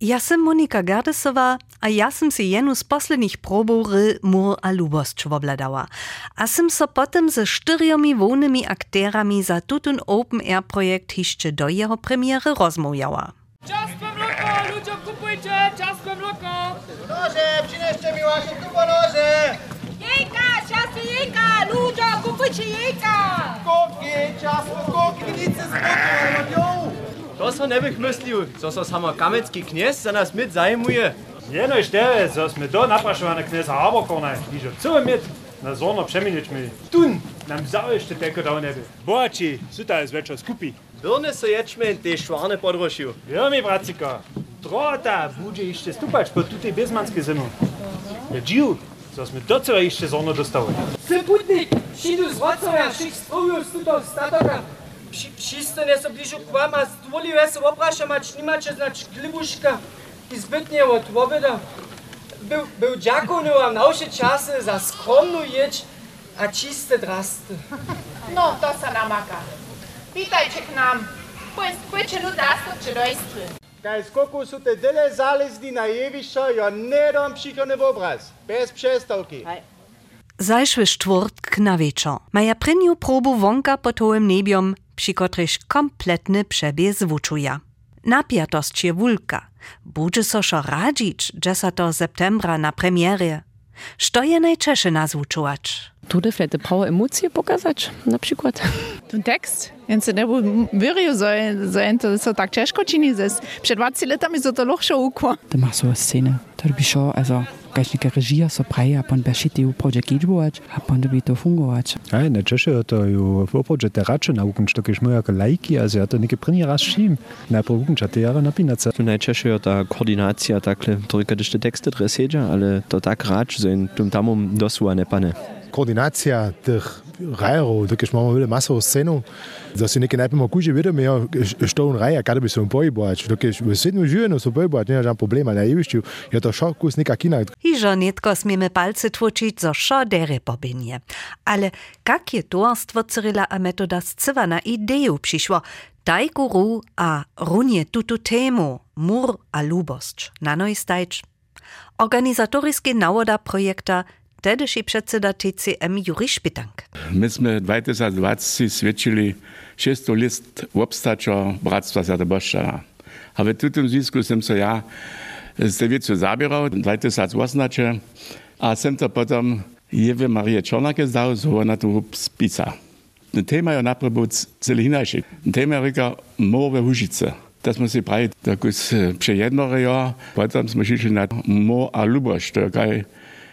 Ja 0.00 0.20
sam 0.20 0.44
Monika 0.44 0.82
Gardesova 0.84 1.56
a 1.80 1.88
ja 1.88 2.12
sam 2.12 2.28
si 2.28 2.52
jenu 2.52 2.76
z 2.76 2.84
posledných 2.84 3.40
probov 3.40 3.88
ry 3.88 4.20
mur 4.20 4.60
a 4.60 4.68
lubosť 4.68 5.24
obladała. 5.24 5.88
A 6.36 6.44
sam 6.44 6.68
so 6.68 6.84
potem 6.84 7.32
ze 7.32 7.48
štyriomi 7.48 8.12
wolnymi 8.12 8.68
aktérami 8.68 9.40
za 9.40 9.64
tutun 9.64 10.04
Open 10.04 10.44
Air 10.44 10.60
projekt 10.68 11.16
hišće 11.16 11.56
do 11.56 11.72
jeho 11.72 11.96
premiéry 11.96 12.52
rozmówiała. 12.52 13.32
Ciastko 13.64 14.06
mloko, 14.16 14.48
ludzie 14.68 14.96
kupujcie, 15.06 15.56
ciastko 15.78 16.10
mloko! 16.20 16.52
Noże, 17.08 17.46
przynieście 17.66 18.12
mi 18.12 18.20
wasze 18.20 18.52
tuponoże! 18.62 19.56
Jejka, 20.00 20.46
ciasto 20.68 21.00
jejka, 21.00 21.46
ludzie, 21.72 22.10
kupujcie 22.22 22.64
jejka! 22.68 23.16
Koki, 23.64 24.12
ciasto, 24.40 24.76
koki, 24.92 25.32
nic 25.40 25.56
z 25.56 25.72
boku, 25.72 26.95
To 27.38 27.52
so 27.52 27.66
ne 27.66 27.80
bych 27.80 27.98
myslil, 27.98 28.48
co 28.60 28.72
so 28.72 28.84
samo 28.84 29.12
kamecký 29.12 29.62
kněz 29.62 30.02
za 30.02 30.12
nás 30.12 30.32
mit 30.32 30.52
zajmuje. 30.52 31.14
Nie 31.50 31.68
no, 31.68 31.78
štere, 31.78 32.26
co 32.28 32.48
sme 32.50 32.66
do 32.66 32.86
naprašované 32.90 33.46
kneza 33.46 33.70
Haberkorna, 33.70 34.34
když 34.50 34.62
co 34.82 35.04
mit 35.04 35.22
na 35.62 35.74
zorno 35.74 36.04
přeminičmi. 36.04 36.70
Tun 36.90 37.22
nam 37.46 37.66
zaujšte 37.66 38.14
teko 38.14 38.42
da 38.42 38.60
nebe. 38.60 38.82
Boači, 39.04 39.60
suta 39.70 39.98
je 39.98 40.06
zvečer 40.06 40.36
skupi. 40.36 40.74
Birne 41.02 41.34
so 41.34 41.46
ječme 41.46 41.94
te 41.94 42.16
švarne 42.16 42.56
podrošil. 42.58 43.14
Jo 43.28 43.50
mi, 43.50 43.62
bracika, 43.62 44.20
trota 44.62 45.30
bude 45.38 45.62
ešte 45.62 45.92
stupać 45.92 46.30
po 46.34 46.42
tutej 46.42 46.72
bezmanskiej 46.72 47.22
zemu. 47.22 47.46
Ja 48.34 48.40
dziu, 48.40 48.74
co 49.14 49.22
sme 49.26 49.40
docela 49.46 49.78
ešte 49.78 50.10
zorno 50.10 50.32
dostali. 50.34 50.74
Syputnik, 51.06 51.70
šidu 51.94 52.26
z 52.26 52.42
Wrocławia, 52.42 52.90
všich 52.90 53.14
strojów, 53.14 53.66
stutov, 53.66 54.02
statoka. 54.02 54.66
Wszyscy 55.36 55.86
nie 55.86 55.98
są 55.98 56.12
bliżu 56.12 56.38
k 56.38 56.52
wam, 56.52 56.74
a 56.74 56.84
zdwoliwe 56.84 57.48
se 57.52 57.60
opraszam, 57.60 58.12
a 58.12 58.18
nimacie 58.36 58.74
znać 58.74 59.04
klibuszka 59.04 59.78
i 60.32 60.38
zbytnie 60.38 60.84
od 60.84 61.04
wobeda. 61.04 61.58
Był, 62.42 62.66
był 62.78 62.96
dziakonu 62.96 63.50
wam 63.54 63.74
na 63.74 63.86
uszy 63.86 64.10
czasy 64.10 64.62
za 64.62 64.78
skromną 64.80 65.42
jedź, 65.42 65.84
a 66.38 66.48
czyste 66.48 66.98
drasty. 66.98 67.54
No, 68.34 68.56
to 68.60 68.78
se 68.80 68.92
namaka. 68.92 69.36
Witajcie 70.14 70.62
k 70.62 70.74
nam. 70.74 71.06
Płycie 71.90 72.20
ludastu 72.20 72.70
czy 72.84 72.94
dojstwy. 72.94 73.40
Kaj 73.82 74.04
skoku 74.04 74.46
su 74.46 74.60
te 74.60 74.76
dele 74.76 75.14
zalezni 75.14 75.72
na 75.72 75.86
jevišo, 75.86 76.50
jo 76.50 76.70
ne 76.70 77.12
dom 77.12 77.34
přichodný 77.34 77.74
obraz. 77.74 78.32
Bez 78.46 78.72
přestawki. 78.72 79.44
Zajszły 80.38 80.86
czwartk 80.86 81.58
na 81.58 81.78
wieczor. 81.78 82.18
Maja 82.32 82.54
pryniu 82.54 82.96
probu 82.96 83.34
wonka 83.36 83.76
pod 83.78 83.96
tołym 83.96 84.26
nebiom, 84.26 84.74
przy 84.96 85.14
kotryś 85.14 85.58
kompletny 85.68 86.44
przebieg 86.44 86.94
zwuczuja. 86.94 87.60
Napiatost 88.04 88.84
je 88.84 88.92
wulka. 88.92 89.46
Budże 89.84 90.24
so 90.24 90.42
szo 90.42 90.62
radzić, 90.62 91.32
że 91.44 91.54
sa 91.54 91.70
to 91.70 91.92
septembra 91.92 92.58
na 92.58 92.72
premierie. 92.72 93.42
Što 93.98 94.22
je 94.22 94.40
najczesze 94.40 94.90
nazwuczować? 94.90 95.90
Tude 96.08 96.32
vielleicht 96.32 96.58
Power 96.68 96.88
Emocije 96.88 97.30
pokazać, 97.30 97.90
na 98.06 98.18
przykład. 98.18 98.62
Ten 99.10 99.22
tekst, 99.22 99.72
bo 100.26 100.40
veril, 100.72 101.16
za 101.70 101.82
en 101.82 101.98
to 101.98 102.18
so 102.18 102.34
tak 102.34 102.50
čini, 102.86 103.14
zes 103.14 103.40
pred 103.62 103.78
20 103.78 104.06
letami 104.06 104.40
so 104.40 104.52
to 104.52 104.64
lahko 104.64 104.96
ukło. 104.96 105.36
Da 105.50 105.58
mach 105.58 105.74
so 105.74 105.94
Szene. 105.94 106.38
Da 106.56 106.74
bi 106.74 106.84
schon, 106.84 107.12
also 107.16 107.44
gajšnike 107.76 108.10
režija 108.14 108.48
so 108.48 108.64
praje, 108.64 108.96
a 108.98 109.04
pon 109.04 109.20
bešiti 109.22 109.64
v 109.68 109.74
projekt 109.76 110.08
Gidžbovač, 110.08 110.60
a 110.74 110.80
pon 110.80 111.00
da 111.00 111.08
bi 111.12 111.20
to 111.20 111.36
fungovač. 111.36 111.96
Aj, 112.10 112.30
na 112.32 112.42
Češe 112.42 112.72
to 112.88 113.04
ju 113.04 113.44
v 113.44 113.54
oproče 113.60 113.90
te 113.92 114.04
rače 114.06 114.32
nauken, 114.32 114.66
što 114.66 114.82
kež 114.82 115.02
moja 115.04 115.22
lajki, 115.28 115.78
a 115.78 115.88
ja 115.92 116.06
to 116.06 116.18
neke 116.18 116.36
první 116.36 116.64
raz 116.64 116.80
šim. 116.80 117.16
Najprv 117.48 117.82
uken, 117.82 117.96
ča 117.96 118.08
te 118.08 118.20
jara 118.20 118.40
napinaca. 118.40 118.92
Tu 118.92 119.02
najčešće 119.02 119.48
je 119.48 119.58
ta 119.58 119.84
koordinacija 119.84 120.60
takle, 120.60 120.96
toliko 121.06 121.34
da 121.34 121.44
te 121.44 121.58
tekste 121.58 121.90
dreseđa, 121.90 122.48
ale 122.50 122.80
to 122.88 123.00
tak 123.00 123.24
rač, 123.24 123.60
za 123.60 123.70
in 123.70 123.88
tum 123.96 124.10
tamom 124.10 124.56
dosuva 124.56 124.94
ne 124.94 125.04
pane. 125.04 125.32
Koordinacija 125.76 126.38
teh 126.64 126.84
rajerov, 127.20 127.86
tukaj 127.90 128.08
imamo 128.12 128.32
veliko 128.32 128.50
masovo 128.50 128.80
sceno, 128.80 129.20
da 129.74 129.88
si 129.88 130.00
nekaj 130.00 130.18
najprej 130.18 130.48
kuži 130.52 130.72
vidimo, 130.72 131.26
što 131.66 131.88
on 131.88 131.98
raja, 131.98 132.22
kada 132.22 132.40
bi 132.40 132.48
se 132.48 132.60
on 132.60 132.68
pojibovač, 132.68 133.26
tukaj 133.28 133.52
v 133.60 133.76
srednjem 133.76 134.06
življenju 134.08 134.40
so 134.40 134.52
pojibovač, 134.56 134.88
nema 134.88 135.02
žan 135.04 135.16
problema, 135.16 135.54
na 135.56 135.66
jevišču 135.68 136.02
je 136.32 136.40
to 136.40 136.52
šok 136.52 136.78
kus 136.80 136.96
neka 136.96 137.16
kina. 137.16 137.42
Hižo 137.64 137.94
netko 137.94 138.34
smiemy 138.34 138.70
palce 138.70 139.10
tłoczyć, 139.10 139.60
zo 139.60 139.74
szo 139.74 140.04
dere 140.04 140.40
pobinie. 140.40 141.00
Ale 141.44 141.70
jak 142.08 142.34
je 142.34 142.42
towarstwo 142.42 143.02
Cyrila 143.02 143.44
a 143.50 143.58
metoda 143.58 144.00
scywa 144.00 144.46
na 144.46 144.58
ideju 144.58 145.18
przyszło, 145.18 145.62
daj 146.06 146.28
guru 146.34 146.82
a 146.96 147.24
runie 147.36 147.84
tutu 147.84 148.18
temu, 148.18 148.80
mur 148.96 149.38
a 149.52 149.62
lubost, 149.62 150.32
na 150.40 150.56
noj 150.56 150.74
stajcz. 150.74 151.22
Organizatorskie 151.98 152.94
nawoda 152.94 153.38
projekta 153.38 154.04
Tedyszy 154.46 154.84
przedseda 154.84 155.32
TCM 155.32 155.98
Juri 156.08 156.28
Szpitank. 156.28 156.82
Myśmy 157.12 157.60
2020 157.60 158.68
świadczyli 158.68 159.34
6 159.76 160.02
list 160.08 160.66
obstacza 160.74 161.54
Bractwa 161.62 162.02
Zjadeboszczana. 162.02 162.80
A 163.34 163.44
w 163.44 163.54
tym 163.54 163.88
związku 163.88 164.22
sem 164.22 164.42
so 164.42 164.54
ja 164.54 164.82
z 165.58 165.76
tej 165.76 165.88
wieczu 165.88 166.16
zabierał 166.16 166.70
2018, 166.70 167.98
a 168.58 168.76
sem 168.76 168.96
to 168.96 169.08
potem 169.08 169.62
Jewe 169.92 170.28
Marię 170.28 170.62
Czornakę 170.62 171.06
zdał, 171.06 171.36
so 171.36 171.58
ona 171.58 171.76
tu 171.76 172.04
spisa. 172.12 172.72
Tema 173.46 173.72
je 173.72 173.82
naprej 173.82 174.10
był 174.10 174.26
cel 174.60 174.84
inaczej. 174.84 175.22
Tema 175.52 175.80
reka 175.80 176.16
Morve 176.38 176.82
Hužice. 176.82 177.32
Da 177.64 177.72
smo 177.72 177.88
si 177.88 178.02
pravi, 178.02 178.28
tako 178.42 178.68
przejednorejo, 179.18 180.14
potem 180.34 180.68
smo 180.68 180.84
šli 180.84 181.10
na 181.10 181.26
Mo 181.46 181.90
a 181.92 182.04
Luboš, 182.04 182.50
to 182.50 182.60
je 182.60 182.70
kaj 182.70 183.04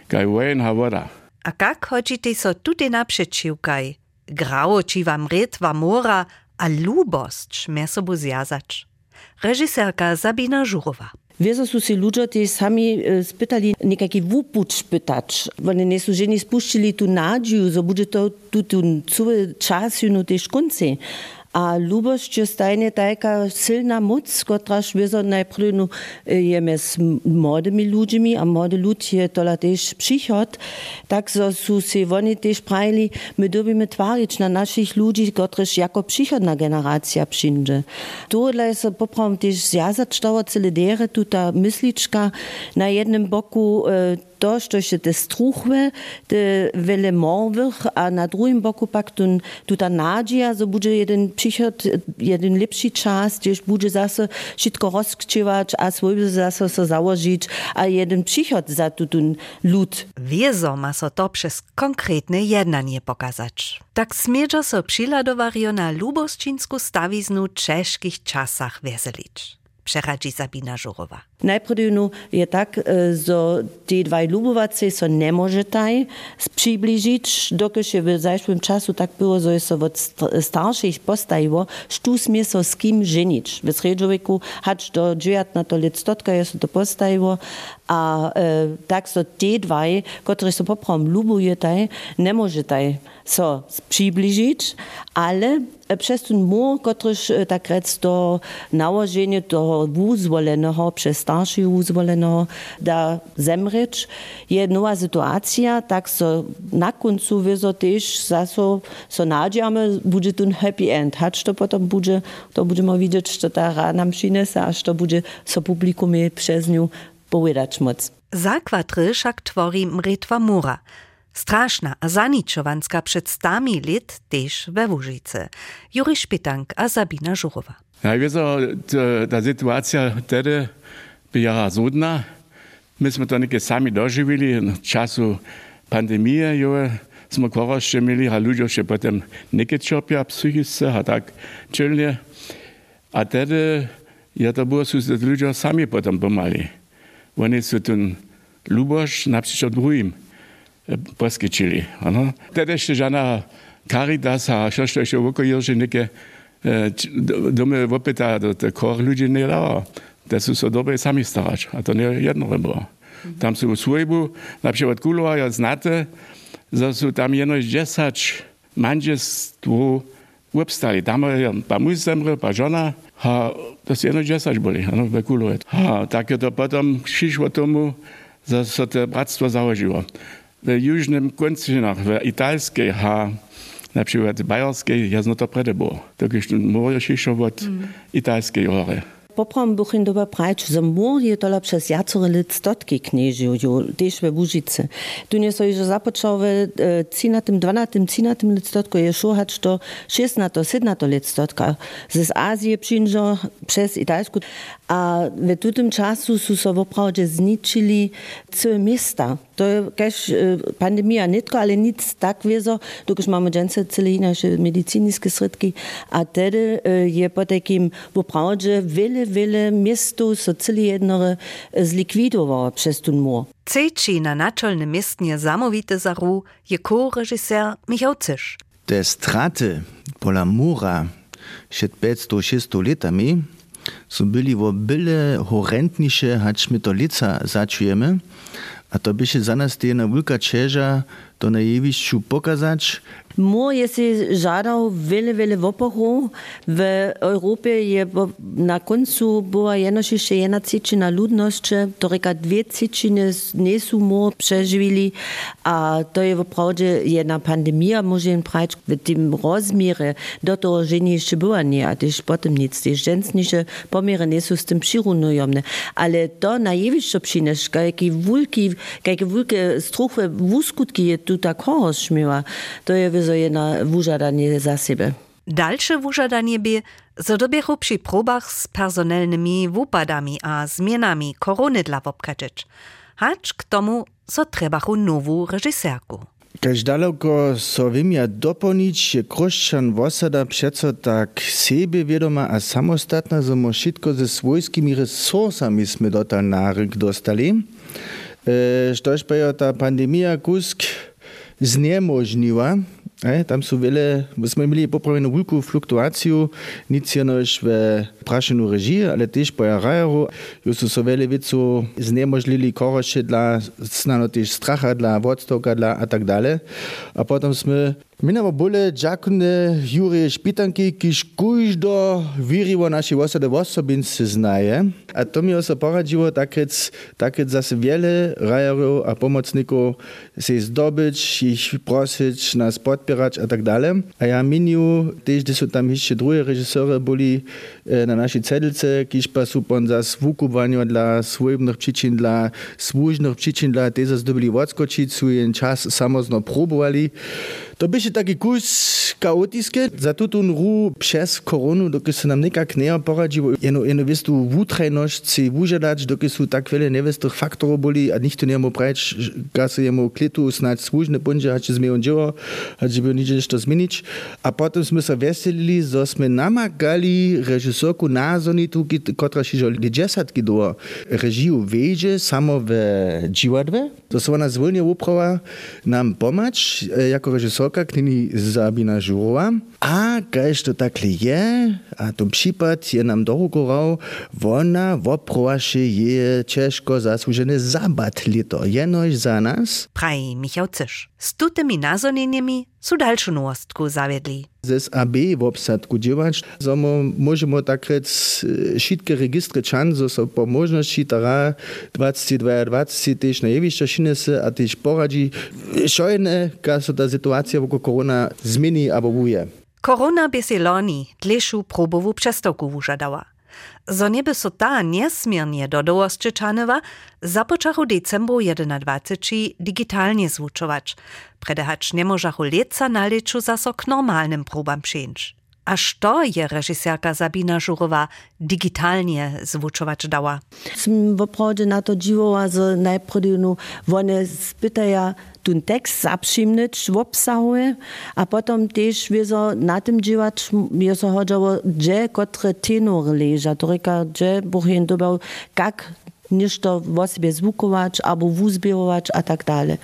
kaj 0.08 0.26
vojen 0.26 0.62
havora. 0.62 1.08
A 1.44 1.52
kak 1.52 1.86
hočite 1.92 2.34
so 2.36 2.54
tudi 2.54 2.90
napšečivkaj? 2.90 3.94
Gravočiva 4.28 5.18
mretva 5.18 5.74
mora, 5.74 6.26
a 6.58 6.68
ljubost 6.68 7.68
me 7.68 7.88
so 7.88 8.02
bo 8.02 8.16
zjazač. 8.16 8.86
Režiserka 9.42 10.16
Zabina 10.16 10.66
Žurova. 10.66 11.12
Wieso 11.40 11.66
su 11.66 11.80
si 11.80 11.96
ludzie 11.96 12.48
sami 12.48 13.06
e, 13.06 13.24
spytali 13.24 13.76
niekaki 13.84 14.22
wupuć 14.22 14.84
pytać. 14.84 15.50
Oni 15.68 15.86
nie 15.86 16.00
są 16.00 16.14
żeni 16.14 16.40
spuścili 16.40 16.94
tu 16.94 17.08
nadziu, 17.08 17.72
że 17.72 17.84
będzie 17.84 18.06
to 18.06 18.30
tu, 18.52 18.64
tu 18.64 18.82
cały 19.08 19.56
czas, 19.60 20.02
no 20.10 20.24
tej 20.24 20.40
szkunce. 20.40 20.86
A 21.54 21.78
lubość 21.78 22.38
je 22.38 22.92
taka 22.92 23.50
silna 23.50 24.02
moc, 24.02 24.44
kotraż 24.44 24.94
wieso 24.94 25.24
najpierw 25.24 25.74
no, 25.74 25.88
jeme 26.26 26.78
z 26.78 26.98
młodymi 27.26 27.86
ludźmi, 27.86 28.36
a 28.36 28.46
młody 28.46 28.78
lud 28.78 29.14
je 29.14 29.30
tola 29.30 29.58
też 29.58 29.94
przychod. 29.96 30.58
Tak 31.08 31.32
so 31.32 31.54
su 31.54 31.82
si 31.82 32.06
oni 32.06 32.38
też 32.38 32.62
prajli, 32.62 33.10
my 33.38 33.50
dobimy 33.50 33.88
twarić 33.88 34.40
na 34.40 34.50
naszych 34.50 34.96
ludzi, 34.96 35.32
kotraż 35.32 35.78
jako 35.78 36.04
przychodna 36.04 36.56
generacja 36.56 37.26
przyjdzie. 37.26 37.84
To 38.30 38.52
dla 38.52 38.74
se 38.74 38.92
poprawom 38.92 39.38
też 39.38 39.56
zjazać 39.56 40.20
to 40.20 40.44
cele 40.44 40.72
dere, 40.72 41.08
tuta 41.08 41.52
mysliczka 41.52 42.32
na 42.76 42.90
jednym 42.90 43.28
boku 43.28 43.88
e, 43.88 44.18
to, 44.44 44.60
što 44.60 44.82
się 44.82 45.00
te 45.00 45.14
struchwe, 45.14 45.92
te 46.28 46.70
wiele 46.74 47.12
morwych, 47.12 47.88
a 47.96 48.12
na 48.12 48.28
drugim 48.28 48.62
boku 48.62 48.88
pak 48.88 49.12
tun, 49.12 49.40
tuta 49.66 49.90
nadzieja, 49.90 50.54
że 50.54 50.68
będzie 50.68 50.98
jeden 50.98 51.32
przychod, 51.32 51.84
jeden 52.18 52.60
lepszy 52.60 52.92
czas, 52.92 53.40
gdzieś 53.40 53.62
będzie 53.62 53.90
zase 53.90 54.28
wszystko 54.58 54.90
rozkczywać, 54.90 55.72
a 55.78 55.92
swój 55.92 56.30
zase 56.30 56.70
so 56.70 56.86
założyć, 56.86 57.48
a 57.76 57.88
jeden 57.88 58.24
przychod 58.24 58.70
za 58.70 58.90
tutun 58.90 59.36
lud. 59.64 60.06
Wieso 60.18 60.76
ma 60.76 60.94
so 60.94 61.10
to 61.10 61.30
przez 61.30 61.64
konkretne 61.76 62.42
jednanie 62.42 63.02
pokazać. 63.02 63.80
Tak 63.94 64.16
smierza 64.16 64.64
so 64.64 64.84
przyladowario 64.84 65.74
na 65.74 65.92
luboszczyńsku 65.92 66.80
stawiznu 66.80 67.48
czeskich 67.48 68.24
czasach 68.24 68.80
weselić. 68.84 69.63
Przeradzi 69.84 70.32
Sabina 70.32 70.78
Żurowa. 70.78 71.22
Najpierw 71.44 71.82
no, 71.92 72.10
je 72.32 72.48
tak, 72.48 72.80
że 73.26 73.64
te 73.86 74.04
dwaj 74.04 74.28
lubowacy 74.28 74.92
so 74.92 75.08
nie 75.08 75.34
może 75.34 75.64
taj 75.64 76.08
przybliżyć, 76.56 77.54
dokud 77.54 77.94
je 77.94 78.02
w 78.02 78.20
zeszłym 78.20 78.60
czasu 78.60 78.94
tak 78.94 79.10
było, 79.20 79.40
że 79.40 79.60
so 79.60 79.76
od 79.76 80.14
starszych 80.42 81.00
postawiło, 81.00 81.68
sztu 81.90 82.18
smie 82.18 82.46
so 82.46 82.64
z 82.64 82.76
kim 82.76 83.06
żenić. 83.06 83.62
W 83.64 83.74
Sredżowiku, 83.74 84.42
hacz 84.64 84.92
do 84.92 85.16
19 85.16 85.78
lat 85.78 85.98
stotka 85.98 86.46
so 86.46 86.60
to 86.60 86.68
postawiło, 86.68 87.38
A 87.94 88.32
e, 88.36 88.68
tak 88.88 89.10
so 89.10 89.24
te 89.24 89.60
dvaj, 89.60 90.04
które 90.24 90.52
so 90.52 90.64
poprom 90.64 91.06
lubuje 91.14 91.56
taj, 91.56 91.88
ne 92.18 92.34
može 92.34 92.64
taj 92.64 92.98
so 93.26 93.64
przybliżyć, 93.90 94.76
ale 95.14 95.60
przez 95.98 96.24
ten 96.24 96.44
mur, 96.44 96.82
któryż 96.82 97.32
tak 97.48 97.70
rec 97.70 98.00
do 98.00 98.40
nałożenia 98.74 99.42
toho 99.42 99.88
uzwolenego, 99.96 100.92
przez 100.92 101.18
starszy 101.18 101.68
uzwolenego 101.68 102.48
da 102.82 103.20
zemrzeć, 103.38 104.08
je 104.50 104.68
nowa 104.68 104.96
sytuacja, 104.96 105.82
tak 105.82 106.10
so 106.10 106.44
na 106.72 106.92
końcu 106.92 107.40
wyzo 107.40 107.74
też 107.74 108.20
zaso 108.20 108.82
so 109.10 109.26
nadziamy, 109.26 110.00
będzie 110.06 110.34
ten 110.34 110.52
happy 110.52 110.92
end, 110.94 111.16
hać 111.16 111.44
to 111.44 111.54
potem 111.54 111.88
będzie, 111.88 112.22
to 112.54 112.66
będziemy 112.66 112.98
widzieć, 112.98 113.40
że 113.42 113.50
ta 113.50 113.74
rana 113.74 114.06
przynese, 114.06 114.62
aż 114.62 114.84
to 114.84 114.94
będzie 114.94 115.22
so 115.46 115.62
publikumie 115.62 116.32
przez 116.32 116.68
nią 116.68 116.88
powiedzieć 117.34 117.82
moc. 117.82 118.00
Zakładry 118.32 119.14
však 119.14 119.42
tworí 119.42 119.86
mretwa 119.90 120.38
mura. 120.40 120.78
Strašna 121.34 121.96
a 122.02 122.06
zaničovanská 122.10 123.02
před 123.02 123.28
stami 123.28 123.82
lit 123.82 124.22
tež 124.30 124.70
ve 124.70 124.86
Łužice. 124.86 125.50
Juri 125.94 126.16
Špitank 126.16 126.74
a 126.78 126.90
Sabina 126.90 127.34
Žurova. 127.34 127.74
Ja, 128.04 128.18
wieso, 128.18 128.60
ta, 129.30 129.42
sytuacja 129.42 130.12
wtedy 130.12 130.68
była 131.34 131.70
zudna. 131.70 132.24
Myśmy 133.00 133.26
to 133.26 133.38
nie 133.38 133.60
sami 133.60 133.92
dożywili 133.92 134.62
w 134.62 134.82
czasu 134.82 135.38
pandemii, 135.90 136.60
jo, 136.60 136.74
smo 137.30 137.50
koroszcze 137.50 138.02
mieli, 138.02 138.28
a 138.28 138.38
ludzie 138.38 138.70
się 138.70 138.84
potem 138.84 139.22
nie 139.54 139.66
cierpia 139.80 140.26
psychicznie, 140.26 140.94
a 140.94 141.04
tak 141.04 141.32
czylnie. 141.72 142.18
A 143.14 143.26
wtedy 143.26 143.88
ja 144.36 144.54
to 144.54 144.66
było, 144.66 144.84
że 144.86 145.28
ludzie 145.28 145.54
sami 145.54 145.88
potem 145.88 146.20
pomali. 146.20 146.83
Oni 147.38 147.62
są 147.62 147.80
ten 147.80 148.16
lubosz 148.70 149.28
na 149.28 149.42
przykład 149.42 149.74
drugim 149.74 150.14
poskyčili. 151.18 151.86
Ano. 152.04 152.34
Tedy 152.54 152.76
ešte 152.76 152.96
žana 152.96 153.44
Caritas 153.88 154.52
a 154.52 154.68
všetko 154.68 154.98
ešte 155.04 155.18
okojo, 155.20 155.58
že 155.64 155.74
neke 155.76 156.12
domy 157.52 157.88
opýta 157.88 158.40
do 158.40 158.56
kor 158.72 159.00
ľudí 159.00 159.28
nedala. 159.28 159.84
To 160.32 160.36
sú 160.40 160.56
sa 160.56 160.72
dobre 160.72 160.96
sami 160.96 161.24
starať. 161.24 161.76
A 161.76 161.84
to 161.84 161.92
nie 161.92 162.24
jedno 162.24 162.48
bolo. 162.48 162.88
Tam 163.40 163.56
sú 163.56 163.72
svojbu, 163.76 164.36
napríklad 164.60 165.00
Kulova, 165.00 165.40
ja 165.40 165.48
znáte, 165.48 166.12
sú 166.72 167.16
tam 167.16 167.32
jedno 167.32 167.56
10 167.56 167.80
manželstv 168.76 170.04
obstali. 170.52 171.00
Tam 171.00 171.24
je 171.32 171.64
pa 171.64 171.80
muž 171.80 172.04
zemrel, 172.04 172.36
pa 172.36 172.52
žena, 172.52 172.92
A 173.24 173.56
to 173.88 173.96
si 173.96 174.12
jedno 174.12 174.20
až 174.52 174.60
boli, 174.60 174.84
ano, 174.84 175.08
vekulovať. 175.08 175.64
A 175.72 176.04
tak 176.12 176.36
je 176.36 176.40
to 176.40 176.52
potom 176.52 177.00
šišlo 177.08 177.48
tomu, 177.48 177.96
že 178.44 178.68
sa 178.68 178.84
to 178.84 179.08
bratstvo 179.08 179.48
založilo. 179.48 180.04
V 180.64 180.76
južnom 180.80 181.32
koncinách, 181.32 182.04
v 182.04 182.10
italskej 182.28 182.92
a 182.92 183.32
napríklad 183.96 184.44
bajerskej, 184.44 185.08
ja 185.08 185.24
to 185.40 185.48
predebol. 185.48 186.04
Takže 186.20 186.60
more 186.60 187.00
šišlo 187.00 187.40
od 187.40 187.58
mm. 187.64 187.84
italskej 188.12 188.66
hore. 188.68 189.08
Poprom 189.36 189.76
buchin 189.76 190.04
doba 190.04 190.26
prajč, 190.26 190.70
za 190.70 190.82
mor 190.82 191.22
je 191.22 191.38
tola 191.38 191.60
přes 191.60 191.90
jacore 191.90 192.32
let 192.32 192.52
stotki 192.52 193.00
kniežiu, 193.00 193.58
jo, 193.62 193.84
tež 193.96 194.22
ve 194.22 194.32
Bužice. 194.32 194.88
Tu 195.30 195.38
nie 195.38 195.52
so 195.52 195.66
že 195.66 195.86
započal 195.86 196.38
ve 196.38 196.68
13. 197.04 197.58
12. 197.58 197.90
13. 198.06 198.44
let 198.44 198.66
stotko 198.66 198.98
je 198.98 199.14
šohač 199.14 199.58
to 199.58 199.80
16. 200.08 200.58
17. 200.64 201.02
let 201.02 201.26
stotka. 201.26 201.78
Z 202.10 202.32
Azije 202.36 202.78
přinžo 202.78 203.38
přes 203.66 203.98
Italsku. 203.98 204.40
A 204.88 205.32
v 205.32 205.56
tutem 205.56 205.92
času 205.92 206.38
so 206.38 206.56
se 206.56 206.70
opravdu 206.70 207.26
zničili 207.26 208.10
cel 208.52 208.80
mesta. 208.80 209.38
To 209.56 209.64
je 209.64 209.84
kaž, 209.96 210.30
e, 210.30 210.58
pandemija, 210.78 211.28
netko 211.28 211.58
ali 211.58 211.78
nic 211.78 212.04
tak 212.20 212.44
vezo, 212.44 212.80
dokaj 213.08 213.26
imamo 213.28 213.50
džence 213.50 213.84
cele 213.84 214.18
naše 214.20 214.58
medicinske 214.58 215.30
sredki, 215.30 215.72
a 216.10 216.26
tedy 216.26 216.80
e, 216.84 216.92
je 217.08 217.30
po 217.30 217.46
takim 217.46 217.92
opravdu 218.16 218.82
vele, 218.84 219.26
vele 219.26 219.72
mestov 219.72 220.36
so 220.36 220.54
celi 220.54 220.90
jedno 220.92 221.22
e, 221.24 221.38
zlikvidovalo 221.86 222.72
čez 222.76 223.02
ten 223.02 223.16
mor. 223.16 223.46
Cejči 223.66 224.20
na 224.20 224.34
načelnem 224.36 224.90
mestnje 224.90 225.38
zamovite 225.38 225.98
zaru 225.98 226.44
je 226.68 226.78
ko-režiser 226.78 227.76
Michał 227.88 228.16
Cysz. 228.20 228.58
Te 228.86 229.04
straty 229.04 229.80
pola 230.20 230.44
mura, 230.46 231.06
še 231.72 231.88
500-600 231.88 232.84
letami, 232.84 233.30
so 234.10 234.26
byli 234.26 234.56
wo 234.56 234.74
byle 234.74 235.38
horrendniejsze, 235.46 236.40
haćmy 236.40 236.80
to 236.80 236.94
lica 236.94 237.40
zaczujemy, 237.44 238.20
a 238.92 239.00
to 239.00 239.14
by 239.14 239.28
się 239.28 239.42
za 239.42 239.56
nas 239.56 239.78
jedna 239.84 240.08
wielka 240.08 240.40
cięża 240.40 241.04
to 241.44 241.50
na 241.50 241.60
jewišću 241.60 242.22
pokazać. 242.22 243.02
Mur 243.38 243.74
je 243.74 243.88
si 243.88 244.36
žadal 244.36 244.92
wiele, 244.92 245.34
wiele 245.34 245.58
wopochów. 245.58 246.30
W 246.68 246.80
Europie 247.20 247.84
je 247.84 248.06
na 248.56 248.80
końcu 248.80 249.42
była 249.42 249.78
jenoż 249.78 250.12
jeszcze 250.12 250.36
jedna 250.36 250.60
trzecina 250.60 251.10
ludności, 251.10 251.76
któreka 251.98 252.34
dwie 252.34 252.64
trzeciny 252.66 253.32
nie 253.54 253.80
są 253.80 254.00
mur 254.00 254.36
przeżywili, 254.36 255.12
a 255.64 256.00
to 256.14 256.22
je 256.22 256.36
wprawdzie 256.44 257.02
jedna 257.06 257.40
pandemia, 257.40 258.02
może 258.02 258.42
prać 258.44 258.72
w 258.88 258.98
tym 259.04 259.36
rozmierze, 259.44 260.16
do 260.44 260.58
toho, 260.58 260.86
że 260.86 261.00
nie 261.00 261.14
jeszcze 261.14 261.38
była 261.38 261.62
nie, 261.62 261.88
a 261.88 261.96
też 261.96 262.22
potem 262.22 262.58
nic. 262.58 262.82
Te 262.82 262.96
rzęsniejsze 262.96 263.66
pomiary 263.90 264.28
nie 264.28 264.42
są 264.42 264.56
z 264.56 264.66
tym 264.66 264.80
przyrównujące. 264.80 265.64
Ale 265.96 266.30
to 266.30 266.60
na 266.60 266.74
jewišću 266.74 267.20
przynosz, 267.20 267.70
jakie 267.76 268.12
wielkie, 268.12 268.70
jakie 269.06 269.26
wielkie 269.26 269.82
struchy, 269.82 270.30
wuskutki 270.30 271.06
je 271.06 271.18
tu 271.18 271.33
tak 271.38 271.66
rozśmiała. 271.68 272.44
To 272.86 272.94
je 272.94 273.10
wyzo 273.10 273.34
jedna 273.34 273.86
wużadanie 273.86 274.60
za 274.60 274.78
siebie. 274.78 275.14
Dalsze 275.48 275.98
wużadanie 275.98 276.60
by 276.60 276.82
zadobiechu 277.18 277.78
przy 277.78 278.00
próbach 278.00 278.52
z 278.52 278.68
personalnymi 278.68 279.70
wupadami 279.70 280.40
a 280.44 280.68
zmianami 280.68 281.36
korony 281.40 281.84
dla 281.84 282.00
wopkaczyć. 282.00 282.68
Hacz 283.16 283.54
k 283.54 283.64
tomu 283.64 284.06
so 284.28 284.46
trebachu 284.46 284.96
nową 284.96 285.46
reżyserku. 285.46 286.26
Kaž 286.62 286.84
daleko 286.86 287.58
so 287.58 287.90
vymia 287.90 288.28
doplnić, 288.28 289.16
je 289.16 289.24
Krošćan 289.24 289.94
Vosada 289.94 290.46
přeco 290.46 290.94
tak 290.94 291.42
a 292.50 292.60
samostatna, 292.60 293.42
że 293.42 293.56
mo 293.56 293.74
wszystko 293.74 294.14
ze 294.14 294.28
swojskimi 294.28 294.96
resursami 294.96 295.86
sme 295.86 296.10
dotal 296.10 296.44
naryk 296.46 296.96
dostali. 296.96 297.66
E, 298.46 298.94
Štož 298.96 299.24
pa 299.26 299.36
jo 299.36 299.54
ta 299.54 299.74
pandemija 299.74 300.38
kusk 300.38 300.84
znemožniva. 301.60 302.78
E, 303.24 303.44
tam 303.48 303.62
so 303.64 303.78
bile, 303.80 304.26
smo 304.48 304.64
imeli 304.64 304.88
popravljeno 304.88 305.30
veliko 305.30 305.62
fluktuacijo, 305.62 306.50
nic 306.90 307.16
je 307.16 307.24
nož 307.24 307.62
v 307.64 307.70
prašenju 308.28 308.68
režije, 308.72 309.12
ali 309.12 309.28
tež 309.28 309.54
po 309.56 309.64
Jarajeru, 309.64 310.28
jo 310.66 310.74
so 310.76 310.90
so 310.92 311.02
vele 311.02 311.28
veco 311.28 311.86
znemožnili 311.98 312.74
koroše 312.76 313.24
dla, 313.24 313.62
snano 313.80 314.28
tež 314.28 314.52
straha, 314.52 314.92
dla 314.94 315.18
vodstoka, 315.24 315.76
dla 315.76 315.96
a 315.96 316.06
tak 316.06 316.28
dalje. 316.28 316.60
A 317.16 317.24
potem 317.24 317.54
smo 317.56 317.96
Minamo 318.24 318.52
bole 318.52 318.92
džakune 318.96 319.84
Jurije 319.84 320.30
Špitanki, 320.30 320.94
kiž 320.96 321.24
kujždo 321.36 322.24
virivo 322.40 322.88
naši 322.90 323.16
osade 323.16 323.48
osobince 323.48 324.26
znaje. 324.26 324.80
A 325.14 325.26
to 325.26 325.42
mi 325.42 325.52
oso 325.54 325.76
poradziło 325.76 326.32
takec, 326.32 326.92
takec 327.18 327.50
zase 327.50 327.76
wiele 327.76 328.34
rajerów 328.38 329.04
a 329.06 329.16
pomocników 329.16 329.96
se 330.40 330.60
zdobyć, 330.60 331.44
ich 331.44 331.80
prosić, 331.86 332.56
nas 332.56 332.80
podpierać 332.80 333.40
a 333.40 333.48
tak 333.48 333.64
dalej. 333.64 334.04
A 334.20 334.26
ja 334.26 334.44
miniu 334.44 335.12
też, 335.24 335.44
gdy 335.44 335.54
są 335.54 335.68
tam 335.68 335.90
jeszcze 335.90 336.16
drugie 336.16 336.44
reżysery 336.44 337.00
byli 337.00 337.44
e, 337.86 338.06
na 338.06 338.16
naszej 338.16 338.42
cedelce, 338.42 339.06
kiż 339.06 339.28
pa 339.28 339.46
są 339.46 339.64
pon 339.64 339.88
za 339.88 340.04
swukubaniu 340.04 340.86
dla 340.86 341.24
swojebnych 341.24 341.78
przyczyn, 341.78 342.16
dla 342.16 342.52
służnych 342.78 343.36
przyczyn, 343.36 343.72
dla 343.72 343.92
też 343.92 344.08
zdobyli 344.08 344.50
odskoczyć, 344.50 345.12
czas 345.54 345.94
samozno 345.94 346.42
próbowali. 346.42 347.10
To 347.84 347.88
by 347.88 348.02
się 348.02 348.12
taki 348.12 348.36
kus 348.36 349.16
chaotiskie. 349.24 349.90
Za 349.98 350.14
tutun 350.14 350.50
ru 350.50 350.94
przez 351.00 351.42
koronu, 351.42 351.90
doky 351.90 352.14
se 352.14 352.28
nam 352.28 352.42
nikak 352.42 352.78
nie 352.78 353.00
poradziło. 353.00 353.52
Jeno, 353.62 353.84
jeno 353.84 354.06
wiesz 354.06 354.24
tu 354.24 354.46
wutrajność 354.46 355.30
si 355.30 355.52
wużadać, 355.52 356.06
doky 356.06 356.30
su 356.30 356.48
tak 356.48 356.70
wiele 356.70 356.92
niewiestych 356.92 357.36
faktorów 357.36 357.80
byli, 357.80 358.12
a 358.12 358.18
nikt 358.18 358.40
tu 358.40 358.46
nie 358.46 358.58
mógł 358.60 358.78
prać, 358.78 359.16
gasy 359.54 359.84
jemu 359.84 360.10
klitu 360.10 360.52
snać 360.52 360.82
służne 360.82 361.20
bundzie, 361.20 361.52
hać 361.52 361.72
z 361.72 361.80
mnie 361.80 362.00
dzieło, 362.00 362.34
hać 362.80 363.02
by 363.02 363.16
niczego 363.16 363.36
jeszcze 363.36 363.60
zmienić. 363.60 364.04
A 364.44 364.52
potem 364.52 364.86
sme 364.86 365.02
se 365.02 365.18
weselili, 365.18 365.84
że 365.84 366.08
sme 366.08 366.30
namagali 366.30 367.38
reżyserku 367.42 368.10
nazonitu, 368.10 368.88
która 369.18 369.44
się 369.44 369.58
żoli 369.58 369.92
dziesiątki 369.92 370.44
do 370.44 370.76
reżiju 371.10 371.62
wejdzie, 371.62 372.20
samo 372.20 372.62
w 372.66 372.72
dziwadle. 373.30 373.90
To 374.10 374.20
są 374.20 374.34
ona 374.34 374.50
zwolnie 374.50 374.84
uprawa 374.84 375.40
nam 375.86 376.16
pomać, 376.16 376.86
jako 377.12 377.32
reżyserka 377.32 377.73
посока, 377.74 377.86
кај 377.90 378.02
ни 378.02 378.30
забинажува, 378.34 379.50
а 379.82 380.22
кај 380.22 380.54
што 380.54 380.74
такле 380.74 381.18
е, 381.26 381.80
а 381.98 382.14
том 382.14 382.30
шипат 382.30 382.86
е 382.94 383.04
нам 383.04 383.24
дорогорал, 383.26 384.00
вона 384.34 384.96
вопроши 384.96 385.82
е 385.82 386.44
чешко 386.44 387.00
заслужене 387.00 387.58
забат 387.58 388.28
лито, 388.28 388.64
Јеној 388.66 389.12
за 389.18 389.42
нас. 389.42 389.90
Прај 389.94 390.36
Михао 390.36 390.68
Циш, 390.68 391.10
с 391.18 391.34
ми 391.64 391.78
назоненјеми 391.78 392.66
su 392.84 392.98
dalszą 392.98 393.32
nowostku 393.32 393.90
zawiedli. 393.90 394.46
Z 394.64 394.96
AB 394.96 395.18
w 395.38 395.44
obsadku 395.44 396.00
działać, 396.00 396.44
zomo 396.60 396.88
możemy 397.18 397.64
tak 397.64 397.90
rec 397.90 398.46
wszystkie 398.80 399.16
registry 399.16 399.62
czan, 399.62 399.96
zo 399.96 400.10
so 400.10 400.28
po 400.28 400.46
możności 400.46 401.06
tara 401.06 401.54
2022 401.94 402.86
też 403.20 403.42
na 403.42 403.50
jewiszcza 403.50 403.88
šinesy, 403.88 404.44
a 404.44 404.52
też 404.52 404.76
poradzi 404.76 405.32
szojne, 405.88 406.50
ka 406.62 406.82
so 406.82 406.94
ta 406.94 407.10
sytuacja 407.10 407.62
wokół 407.62 407.80
korona 407.80 408.30
zmieni 408.44 408.92
albo 408.92 409.12
wuje. 409.12 409.48
Korona 409.82 410.30
by 410.30 410.44
se 410.44 410.60
loni 410.60 411.08
dlejšiu 411.22 411.64
próbową 411.64 412.14
przestawku 412.14 412.70
wużadała. 412.70 413.33
Zo 413.88 414.08
nieby 414.08 414.34
so 414.34 414.52
ta 414.52 414.82
niesmiernie 414.82 415.68
dodołosczyczanywa, 415.68 416.82
započachu 417.22 417.86
decembru 417.86 418.40
21 418.80 419.50
digitalnie 419.60 420.30
zwuczować. 420.30 420.96
Predehacz 421.40 421.94
nie 421.94 422.06
możachu 422.06 422.44
leca 422.44 422.90
na 422.90 423.08
leczu 423.08 423.42
zaso 423.42 423.74
k 423.74 423.88
normalnym 423.88 424.44
próbam 424.44 424.82
przyjść. 424.82 425.43
A 425.66 425.78
što 425.78 426.24
je 426.36 426.48
režiserka 426.48 427.14
Sabina 427.14 427.60
Žurova 427.60 428.08
digitalnie 428.40 429.32
zwuczować 429.42 430.08
dała? 430.08 430.40
Sam 430.76 431.16
woprawdzie 431.16 431.66
na 431.66 431.82
to 431.82 431.96
dziwowa, 431.96 432.48
że 432.48 432.76
najpierw 432.76 433.40
no, 433.40 433.56
one 433.88 434.28
spytają 434.28 435.14
ten 435.44 435.62
tekst 435.62 436.02
zaprzymnyć 436.02 436.92
w 436.92 436.98
obsahuje, 436.98 437.76
a 438.16 438.26
potem 438.26 438.68
też 438.68 439.10
wieso 439.10 439.56
na 439.56 439.82
tym 439.82 440.02
działać, 440.02 440.50
wieso 440.72 441.12
chodziło, 441.12 441.58
gdzie 441.66 442.10
kotre 442.10 442.54
tenor 442.54 443.06
leża, 443.06 443.56
to 443.56 443.68
reka, 443.68 444.06
gdzie 444.06 444.42
buchin 444.42 444.86
dobrał, 444.86 445.20
jak 445.60 445.94
nešto 446.34 446.82
o 446.98 447.08
sobie 447.08 447.32
zvukować 447.32 448.02
albo 448.02 448.30
wuzbierować 448.30 449.08
a 449.14 449.24
tak 449.24 449.44
dalej. 449.44 449.78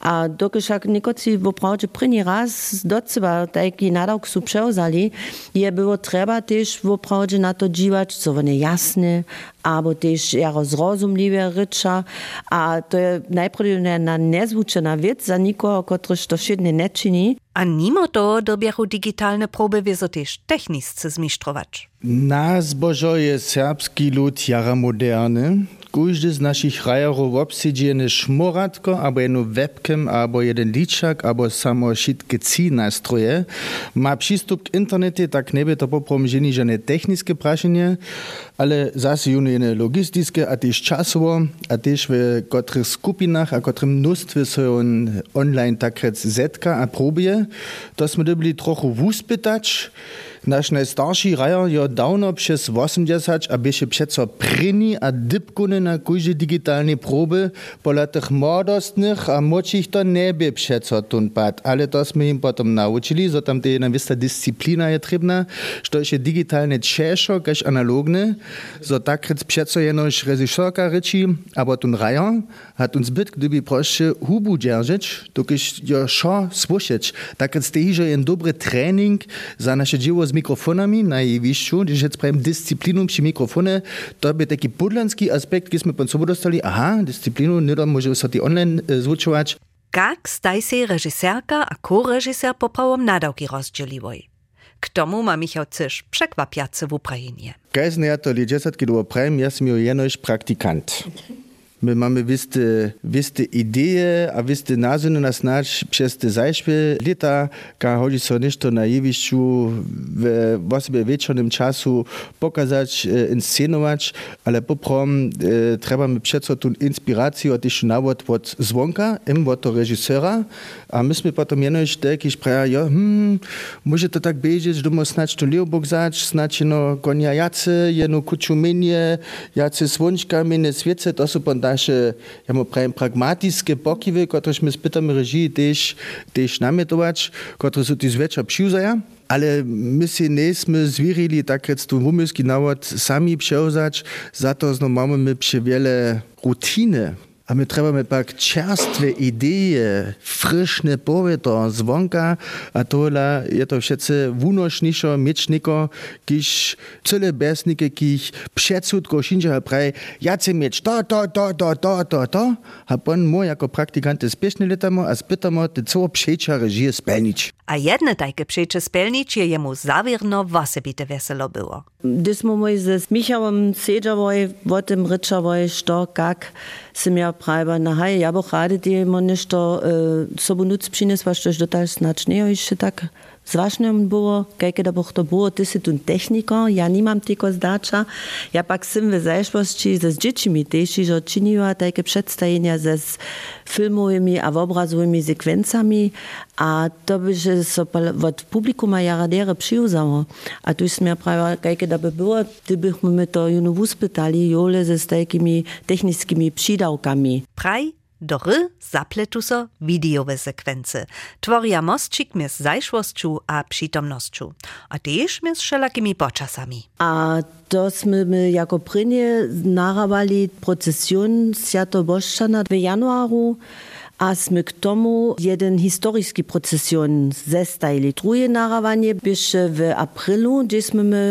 A 0.00 0.28
dokiż 0.28 0.68
jak 0.68 0.84
niektórzy 0.84 1.38
woprawdzie 1.38 1.88
první 1.88 2.22
raz 2.22 2.80
do 2.86 3.02
seba 3.06 3.46
taki 3.46 3.92
nadawk 3.92 4.28
su 4.28 4.42
przełzali, 4.42 5.10
je 5.54 5.72
było 5.72 5.98
trzeba 5.98 6.42
też 6.42 6.80
woprawdzie 6.84 7.38
na 7.38 7.54
to 7.54 7.68
dziwać, 7.68 8.16
co 8.16 8.30
one 8.30 8.56
jasne, 8.56 9.24
albo 9.64 9.94
też 9.94 10.34
jako 10.34 10.64
zrozumliwe 10.64 11.50
rycza, 11.50 12.04
a 12.50 12.82
to 12.88 12.98
je 12.98 13.20
najpierw 13.30 13.82
na 14.00 14.18
nezvučena 14.18 14.96
věc 14.96 15.24
za 15.24 15.38
nikogo, 15.38 15.82
kotryż 15.82 16.26
to 16.26 16.36
nie 16.58 16.90
czyni. 16.90 17.36
A 17.54 17.64
mimo 17.64 18.08
to 18.08 18.42
dobiechu 18.42 18.86
digitalne 18.86 19.48
próby 19.48 19.82
wieso 19.82 20.08
też 20.08 20.38
techniczce 20.46 21.10
zmistrzować. 21.10 21.88
Na 22.04 22.62
zbożo 22.62 23.16
je 23.16 23.38
serbski 23.38 24.10
lud 24.10 24.48
jara 24.48 24.74
moderny. 24.74 25.66
Każdy 25.92 26.32
z 26.32 26.40
naszych 26.40 26.86
rajerów 26.86 27.34
obsiedzony 27.34 28.10
szmoratko, 28.10 29.00
albo 29.00 29.20
jedno 29.20 29.44
webcam, 29.44 30.08
albo 30.08 30.42
jeden 30.42 30.72
liczak, 30.72 31.24
albo 31.24 31.50
samo 31.50 31.94
wszystkie 31.94 32.38
ci 32.38 32.72
nastroje. 32.72 33.44
Ma 33.94 34.16
przystup 34.16 34.62
k 34.62 34.74
internecie, 34.74 35.28
tak 35.28 35.54
nie 35.54 35.64
by 35.64 35.76
to 35.76 35.88
popromżeni 35.88 36.52
żadne 36.52 36.78
techniczne 36.78 37.34
praszenie, 37.34 37.96
ale 38.58 38.90
zase 38.94 39.30
juno 39.30 39.50
jedne 39.54 39.74
logistyczne, 39.74 40.48
a 40.48 40.56
też 40.56 40.82
czasowo, 40.82 41.40
a 41.68 41.78
też 41.78 42.06
w 42.10 42.42
których 42.48 42.86
skupinach, 42.86 43.54
a 43.54 43.60
którym 43.60 43.98
mnóstwie 43.98 44.44
są 44.44 44.80
online 45.34 45.76
tak 45.76 46.00
rec 46.00 46.26
zetka 46.26 46.76
a 46.76 46.86
próbuje. 46.86 47.46
To 47.96 48.08
jsme 48.08 48.24
dobili 48.24 48.54
trochu 48.54 48.94
wuspytać. 48.94 49.90
Naš 50.44 50.76
najstarší 50.76 51.40
rajer 51.40 51.72
je 51.72 51.80
dawno 51.88 52.28
przez 52.36 52.68
80, 52.68 53.48
a 53.50 53.56
byše 53.56 53.86
přeco 53.86 54.26
prini 54.26 54.92
a 55.00 55.08
dypkune 55.08 55.80
na 55.80 55.96
kujže 55.96 56.36
digitalne 56.36 57.00
proby, 57.00 57.48
pola 57.80 58.04
tych 58.04 58.28
młodostnych 58.28 59.28
a 59.28 59.40
młodších 59.40 59.88
to 59.88 60.04
neby 60.04 60.52
přeco 60.52 61.02
tun 61.02 61.32
pad. 61.32 61.60
Ale 61.64 61.86
to 61.86 62.04
jsme 62.04 62.28
im 62.28 62.40
potom 62.40 62.74
naučili, 62.74 63.30
so 63.30 63.40
tam 63.40 63.60
jedna 63.64 63.88
wista 63.88 64.14
dyscyplina 64.14 64.88
je 64.92 64.98
trebna, 64.98 65.46
što 65.82 65.98
je 66.12 66.18
digitalne 66.18 66.78
češo, 66.78 67.40
kaž 67.40 67.64
analogne, 67.64 68.36
so 68.84 69.00
tak 69.00 69.30
rec 69.30 69.44
přeco 69.44 69.80
jenož 69.80 70.26
režiserka 70.28 70.88
reči, 70.92 71.24
aber 71.56 71.76
tun 71.80 71.94
rajer 71.94 72.44
hat 72.76 72.96
uns 72.96 73.08
byt, 73.08 73.30
gdyby 73.32 73.62
proszę 73.62 74.12
hubu 74.20 74.58
dzierżyć, 74.58 75.32
dokiż 75.34 75.88
jo 75.88 76.08
szo 76.08 76.48
słyszeć. 76.52 77.12
Tak 77.36 77.54
rec 77.54 77.70
tehiže 77.70 78.08
jen 78.08 78.24
dobry 78.24 78.52
trening 78.52 79.24
za 79.58 79.76
nasze 79.76 79.98
dzieło 79.98 80.26
z 80.26 80.33
mikrofonami 80.34 81.04
na 81.04 81.20
jewiszczu, 81.22 81.80
gdyż 81.80 82.02
jest 82.02 82.16
prawie 82.16 82.38
dyscypliną 82.38 83.06
przy 83.06 83.22
mikrofonie, 83.22 83.82
to 84.20 84.34
by 84.34 84.46
taki 84.46 84.70
podlanski 84.70 85.30
aspekt, 85.30 85.70
kiedy 85.70 85.92
pod 85.92 86.10
sobą 86.10 86.26
dostali, 86.26 86.62
aha, 86.62 86.98
dyscyplinu, 87.02 87.60
nie 87.60 87.74
da 87.74 87.86
może 87.86 88.14
sobie 88.14 88.42
online 88.42 88.82
zwuczować. 89.00 89.56
Jak 89.96 90.28
staj 90.28 90.62
się 90.62 90.86
reżyserka 90.86 91.66
a 91.70 91.74
co-reżyser 91.88 92.56
poprawom 92.56 93.04
nadawki 93.04 93.46
rozdzieliwoj? 93.46 94.28
K 94.80 94.88
tomu 94.88 95.22
ma 95.22 95.36
Michał 95.36 95.64
Cysz 95.70 96.02
przekwapiacy 96.10 96.86
w 96.86 96.92
Ukrainie. 96.92 97.54
Gajzny 97.72 98.06
ja 98.06 98.18
to 98.18 98.32
li 98.32 98.46
10 98.46 98.76
kilo 98.76 99.04
prajem, 99.04 99.38
ja 99.38 99.50
sam 99.50 99.66
jenoś 99.66 100.16
praktykant. 100.16 101.04
My 101.84 101.94
mamy 101.94 102.24
wiste, 102.24 103.44
idee, 103.52 104.30
a 104.34 104.42
wiste 104.42 104.76
nazyny 104.76 105.20
na 105.20 105.32
snacz 105.32 105.84
przez 105.90 106.16
te 106.16 106.30
zajszły 106.30 106.98
lata, 107.06 107.48
ka 107.78 107.98
chodzi 107.98 108.20
so 108.20 108.38
nešto 108.38 108.70
na 108.70 108.86
jewiszczu 108.86 109.72
w, 110.16 110.58
w 110.80 110.80
sobie 110.80 111.04
wieczornym 111.04 111.50
czasu 111.50 112.04
pokazać, 112.40 113.06
e, 113.06 113.32
inscenować, 113.32 114.14
ale 114.44 114.62
poprom 114.62 115.30
e, 115.74 115.78
trzeba 115.78 116.08
my 116.08 116.20
przeco 116.20 116.56
tu 116.56 116.72
inspirację, 116.80 117.52
a 117.52 117.58
też 117.58 117.82
nawod 117.82 118.30
od 118.30 118.56
im 119.28 119.48
od 119.48 119.60
to 119.60 119.72
reżysera, 119.72 120.44
a 120.88 121.02
myśmy 121.02 121.32
potem 121.32 121.62
jenoś 121.62 121.98
jakiś 122.04 122.36
praja, 122.36 122.66
ja, 122.66 122.80
hmm, 122.80 123.38
może 123.84 124.08
to 124.08 124.20
tak 124.20 124.36
bieżeć, 124.36 124.76
że 124.76 124.90
mo 124.90 125.04
snacz 125.04 125.34
tu 125.34 125.46
Leobok 125.46 125.86
zać, 125.86 126.24
snacz 126.24 126.60
no 126.60 126.96
konia 126.96 127.34
jacy, 127.34 127.92
jeno 127.94 128.22
kuczumienie, 128.22 129.18
jacy 129.56 129.88
słonczka, 129.88 130.44
mienie 130.44 130.72
świece, 130.72 131.14
to 131.14 131.28
są 131.28 131.40
naše, 131.74 132.14
ja 132.48 132.54
prajem, 132.64 132.92
pragmatijske 132.92 133.76
pokiwy, 133.76 134.26
które 134.26 134.52
my 134.62 134.72
spytamy 134.72 135.14
režii 135.14 135.50
też, 135.50 135.96
też 136.32 136.60
nametować, 136.60 137.30
które 137.58 137.84
są 137.84 137.96
też 137.96 138.16
wieczor 138.16 138.46
przyuzaja. 138.46 139.00
Ale 139.28 139.64
my 139.64 140.08
się 140.08 140.28
nie 140.28 140.54
sme 140.54 140.86
zwierili 140.86 141.44
tak 141.44 141.68
rec 141.68 141.86
tu 141.86 142.00
wumyski 142.00 142.44
nawod 142.44 142.84
sami 142.86 143.36
przełzać, 143.36 144.04
za 144.32 144.54
to 144.54 144.74
znowu 144.74 144.94
mamy 144.94 145.18
my 145.18 145.36
przy 145.36 145.60
wiele 145.60 146.20
rutiny. 146.44 147.14
A 147.44 147.52
my 147.52 147.68
trebamy 147.68 148.08
pak 148.08 148.32
čerstve 148.40 149.20
ideje, 149.20 150.16
frišne 150.16 150.96
povětro 150.96 151.68
zvonka 151.68 152.40
a 152.74 152.80
tohle 152.84 153.44
je 153.52 153.66
to 153.68 153.80
všetce 153.80 154.32
vúnošnišo, 154.32 155.20
miečniko, 155.20 155.92
kiž 156.24 156.76
celé 157.04 157.36
besnike, 157.36 157.92
kiž 157.92 158.32
předsudko 158.56 159.20
šinča 159.20 159.60
praj, 159.60 159.92
ja 160.24 160.40
chcem 160.40 160.56
mieć 160.56 160.80
to, 160.80 161.04
to, 161.04 161.28
to, 161.28 161.52
to, 161.52 161.68
to, 161.76 161.92
to, 162.04 162.20
to, 162.26 162.44
a 162.88 162.96
pon 162.96 163.28
mo 163.28 163.44
jako 163.44 163.68
praktikante 163.68 164.24
spiešne 164.24 164.64
letamo 164.64 165.04
a 165.04 165.12
spytamo 165.12 165.68
te 165.68 165.84
co 165.84 166.08
przejča 166.08 166.56
režije 166.56 166.96
spelnič. 166.96 167.52
A 167.68 167.76
jedne 167.76 168.16
takie 168.16 168.44
przejcze 168.44 168.80
spelnič 168.80 169.36
je 169.36 169.46
jemu 169.46 169.74
zawierno 169.74 170.44
wasebite 170.44 171.04
weselo 171.06 171.48
było. 171.48 171.84
Gdy 172.04 172.34
smo 172.34 172.56
mój 172.56 172.76
ze 172.78 173.00
Michałem 173.10 173.74
sedžavoj, 173.74 174.48
o 174.70 174.82
tym 174.82 175.06
ryczavoj, 175.06 175.68
što, 175.68 176.06
kak, 176.06 176.52
sam 176.94 177.16
ja 177.16 177.32
prajba 177.32 177.78
na 177.78 177.94
haj, 177.94 178.18
ja 178.18 178.32
bo 178.32 178.42
rady 178.52 178.78
die 178.78 179.04
mo 179.06 179.20
nešto 179.20 179.80
e, 179.82 180.40
sobu 180.40 180.64
nuc 180.64 180.88
přinesła, 180.88 181.34
što 181.34 181.48
je 181.48 181.54
dotal 181.58 181.86
značnejo 181.86 182.46
jeszcze 182.46 182.76
tak 182.76 183.04
Zważne 183.46 183.92
było, 183.94 184.44
kajke 184.58 184.82
da 184.82 184.92
boh 184.92 185.12
to 185.12 185.24
było, 185.24 185.50
ty 185.50 185.66
si 185.66 185.80
tu 185.80 185.98
techniką, 185.98 186.66
ja 186.66 186.88
nie 186.88 187.02
mam 187.02 187.20
tylko 187.20 187.52
zdacza. 187.52 188.06
Ja 188.52 188.64
pak 188.64 188.86
sam 188.86 189.10
w 189.10 189.22
zajszłości 189.22 189.96
ze 189.98 190.12
z 190.12 190.18
dziećmi 190.18 190.66
też, 190.66 190.94
że 190.94 191.22
czyniła 191.22 191.74
takie 191.74 192.02
przedstawienia 192.02 192.78
ze 192.78 192.96
filmowymi 193.68 194.38
a 194.38 194.48
obrazowymi 194.48 195.22
sekwencjami, 195.22 196.12
a 196.56 196.90
to 197.06 197.18
by 197.18 197.36
się 197.36 197.64
so 197.64 197.86
od 198.22 198.42
publikuma 198.42 199.02
jaradere 199.02 199.54
przyuzało. 199.54 200.24
A 200.62 200.74
tu 200.74 200.84
mi 200.84 201.16
prawa, 201.16 201.56
kajke 201.56 201.86
da 201.86 201.98
by 201.98 202.12
było, 202.12 202.36
gdybyśmy 202.66 203.10
my 203.10 203.26
to 203.26 203.48
junowu 203.48 203.86
spytali, 203.86 204.50
jole 204.50 204.84
ze 204.84 204.98
takimi 204.98 205.64
technicznymi 205.86 206.52
przydałkami. 206.52 207.42
Praj 207.54 208.03
do 208.20 208.38
ry 208.38 208.68
zapletu 208.80 209.42
so 209.42 209.68
videowe 209.80 210.38
sekwency. 210.38 211.06
Tworia 211.40 211.82
mostčik 211.82 212.34
między 212.34 212.62
zajszłością 212.64 213.36
a 213.46 213.64
przytomnością, 213.64 214.52
a 214.88 214.98
też 214.98 215.42
między 215.42 215.60
wszelakimi 215.60 216.14
poczasami. 216.14 216.82
A 216.98 217.36
to 217.68 217.88
my 218.26 218.50
jako 218.50 218.78
prynie 218.78 219.48
narawali 219.64 220.48
procesjon 220.48 221.54
Świętoboszczana 221.54 222.64
w 222.64 222.72
januaru, 222.72 223.56
a 224.14 224.30
sme 224.38 224.62
k 224.62 224.70
tomu 224.78 225.34
jeden 225.42 225.74
historický 225.74 226.46
procesjon 226.46 227.34
zestajili. 227.34 228.14
Druhé 228.14 228.46
naravanie 228.46 229.10
byše 229.10 229.74
v 229.74 229.78
aprilu, 229.90 230.62
sme 230.70 231.02
my 231.02 231.22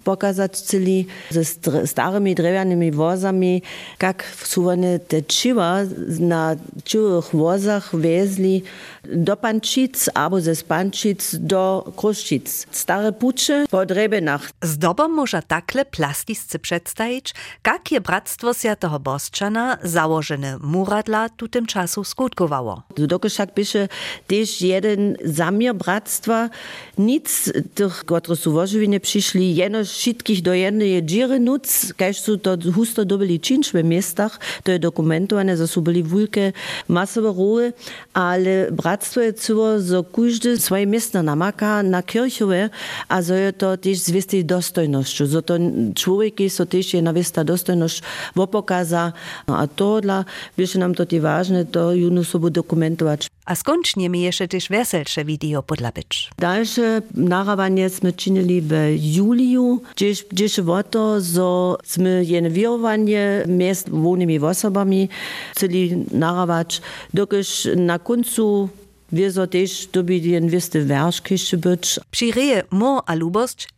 pokazať 0.00 0.50
chceli 0.56 1.12
se 1.28 1.44
starymi 1.84 2.32
drewianymi 2.32 2.88
vozami, 2.88 3.60
jak 4.00 4.24
sú 4.24 4.72
one 4.72 4.96
te 5.04 5.20
čiva 5.28 5.84
na 6.20 6.56
čiwych 6.88 7.36
vozach 7.36 7.92
vezli 7.92 8.64
do 9.04 9.36
Pančic 9.36 10.08
albo 10.14 10.40
ze 10.40 10.54
Spančic 10.54 11.34
do 11.40 11.92
Kruščic. 11.96 12.66
Stare 12.70 13.12
pucze 13.12 13.64
po 13.70 13.86
drebenach. 13.86 14.50
Zdobom 14.62 15.12
może 15.12 15.42
takle 15.42 15.84
plastisce 15.84 16.58
przedstawić, 16.58 17.34
jak 17.66 17.92
je 17.92 18.00
Bractwo 18.00 18.54
Świętego 18.54 19.00
Boszczana 19.00 19.78
założone 19.82 20.58
muradla 20.60 21.28
tu 21.28 21.48
tym 21.48 21.66
czasu 21.66 22.04
skutkowało. 22.04 22.82
Dokoszak 22.96 23.54
byše 23.54 23.88
też 24.26 24.60
jeden 24.60 25.16
zamiar 25.24 25.74
Bractwa, 25.74 26.50
nic 26.98 27.52
tych, 27.74 28.04
którzy 28.04 28.42
są 28.42 28.50
w 28.66 29.00
przyszli, 29.00 29.54
jeno 29.54 29.84
wszystkich 29.84 30.42
do 30.42 30.54
jednej 30.54 31.04
dziry 31.04 31.40
nuc, 31.40 31.92
kaž 31.96 32.20
są 32.20 32.38
to 32.38 32.56
husto 32.74 33.04
dobili 33.04 33.40
czynsz 33.40 33.72
w 33.72 33.84
miastach, 33.84 34.40
to 34.62 34.70
jest 34.70 34.82
dokumentowane, 34.82 35.56
że 35.56 35.68
są 35.68 35.80
byli 35.80 36.04
wielkie 36.04 36.52
masowe 36.88 37.28
rury, 37.28 37.72
ale 38.14 38.70
Bractwo 38.72 38.91
je 39.16 39.32
cyło, 39.32 39.80
że 39.80 40.04
każdy 40.16 40.58
swoje 40.58 40.86
miejsce 40.86 41.22
namaka 41.22 41.82
na 41.82 42.02
kirchowe, 42.02 42.70
a 43.08 43.22
że 43.22 43.40
je 43.40 43.52
to 43.52 43.76
też 43.76 43.98
zwiestej 43.98 44.44
dostojnością, 44.44 45.26
że 45.26 45.42
to 45.42 45.54
człowiek 45.94 46.40
jest 46.40 46.58
to 46.58 46.66
też 46.66 46.94
jedna 46.94 47.12
wiesta 47.12 47.44
dostojność 47.44 48.02
wopokaza, 48.36 49.12
no 49.48 49.58
a 49.58 49.66
to 49.66 50.00
dla, 50.00 50.24
wiesz, 50.58 50.74
nam 50.74 50.94
to 50.94 51.06
jest 51.10 51.22
ważne, 51.22 51.64
to 51.64 51.94
juno 51.94 52.24
sobie 52.24 52.50
dokumentować. 52.50 53.28
A 53.46 53.54
skończnie 53.54 54.08
mi 54.08 54.22
jeszcze 54.22 54.48
też 54.48 54.68
weselsze 54.68 55.24
video 55.24 55.62
podlabić. 55.62 56.30
Dalsze 56.38 57.02
narawanie 57.14 57.90
sme 57.90 58.12
czynili 58.12 58.62
w 58.62 58.72
juliu, 58.98 59.80
gdzieś, 59.96 60.24
gdzieś 60.24 60.58
o 60.58 60.82
to, 60.82 61.20
że 61.20 61.74
sme 61.84 62.24
jene 62.24 62.50
wirowanie 62.50 63.44
miast 63.48 63.90
wolnymi 63.90 64.38
osobami 64.38 65.08
chcieli 65.56 66.04
narawać, 66.12 66.80
dokiż 67.14 67.68
na 67.76 67.98
końcu 67.98 68.68
Wieso 69.12 69.46
też 69.46 69.86
dobi 69.92 70.30
jen 70.30 70.48
wisty 70.48 70.84
wersz 70.84 71.20
kiszczy 71.20 71.56
być. 71.58 72.00
Przy 72.10 72.30
reje 72.32 72.62
mo 72.70 73.02
a 73.06 73.14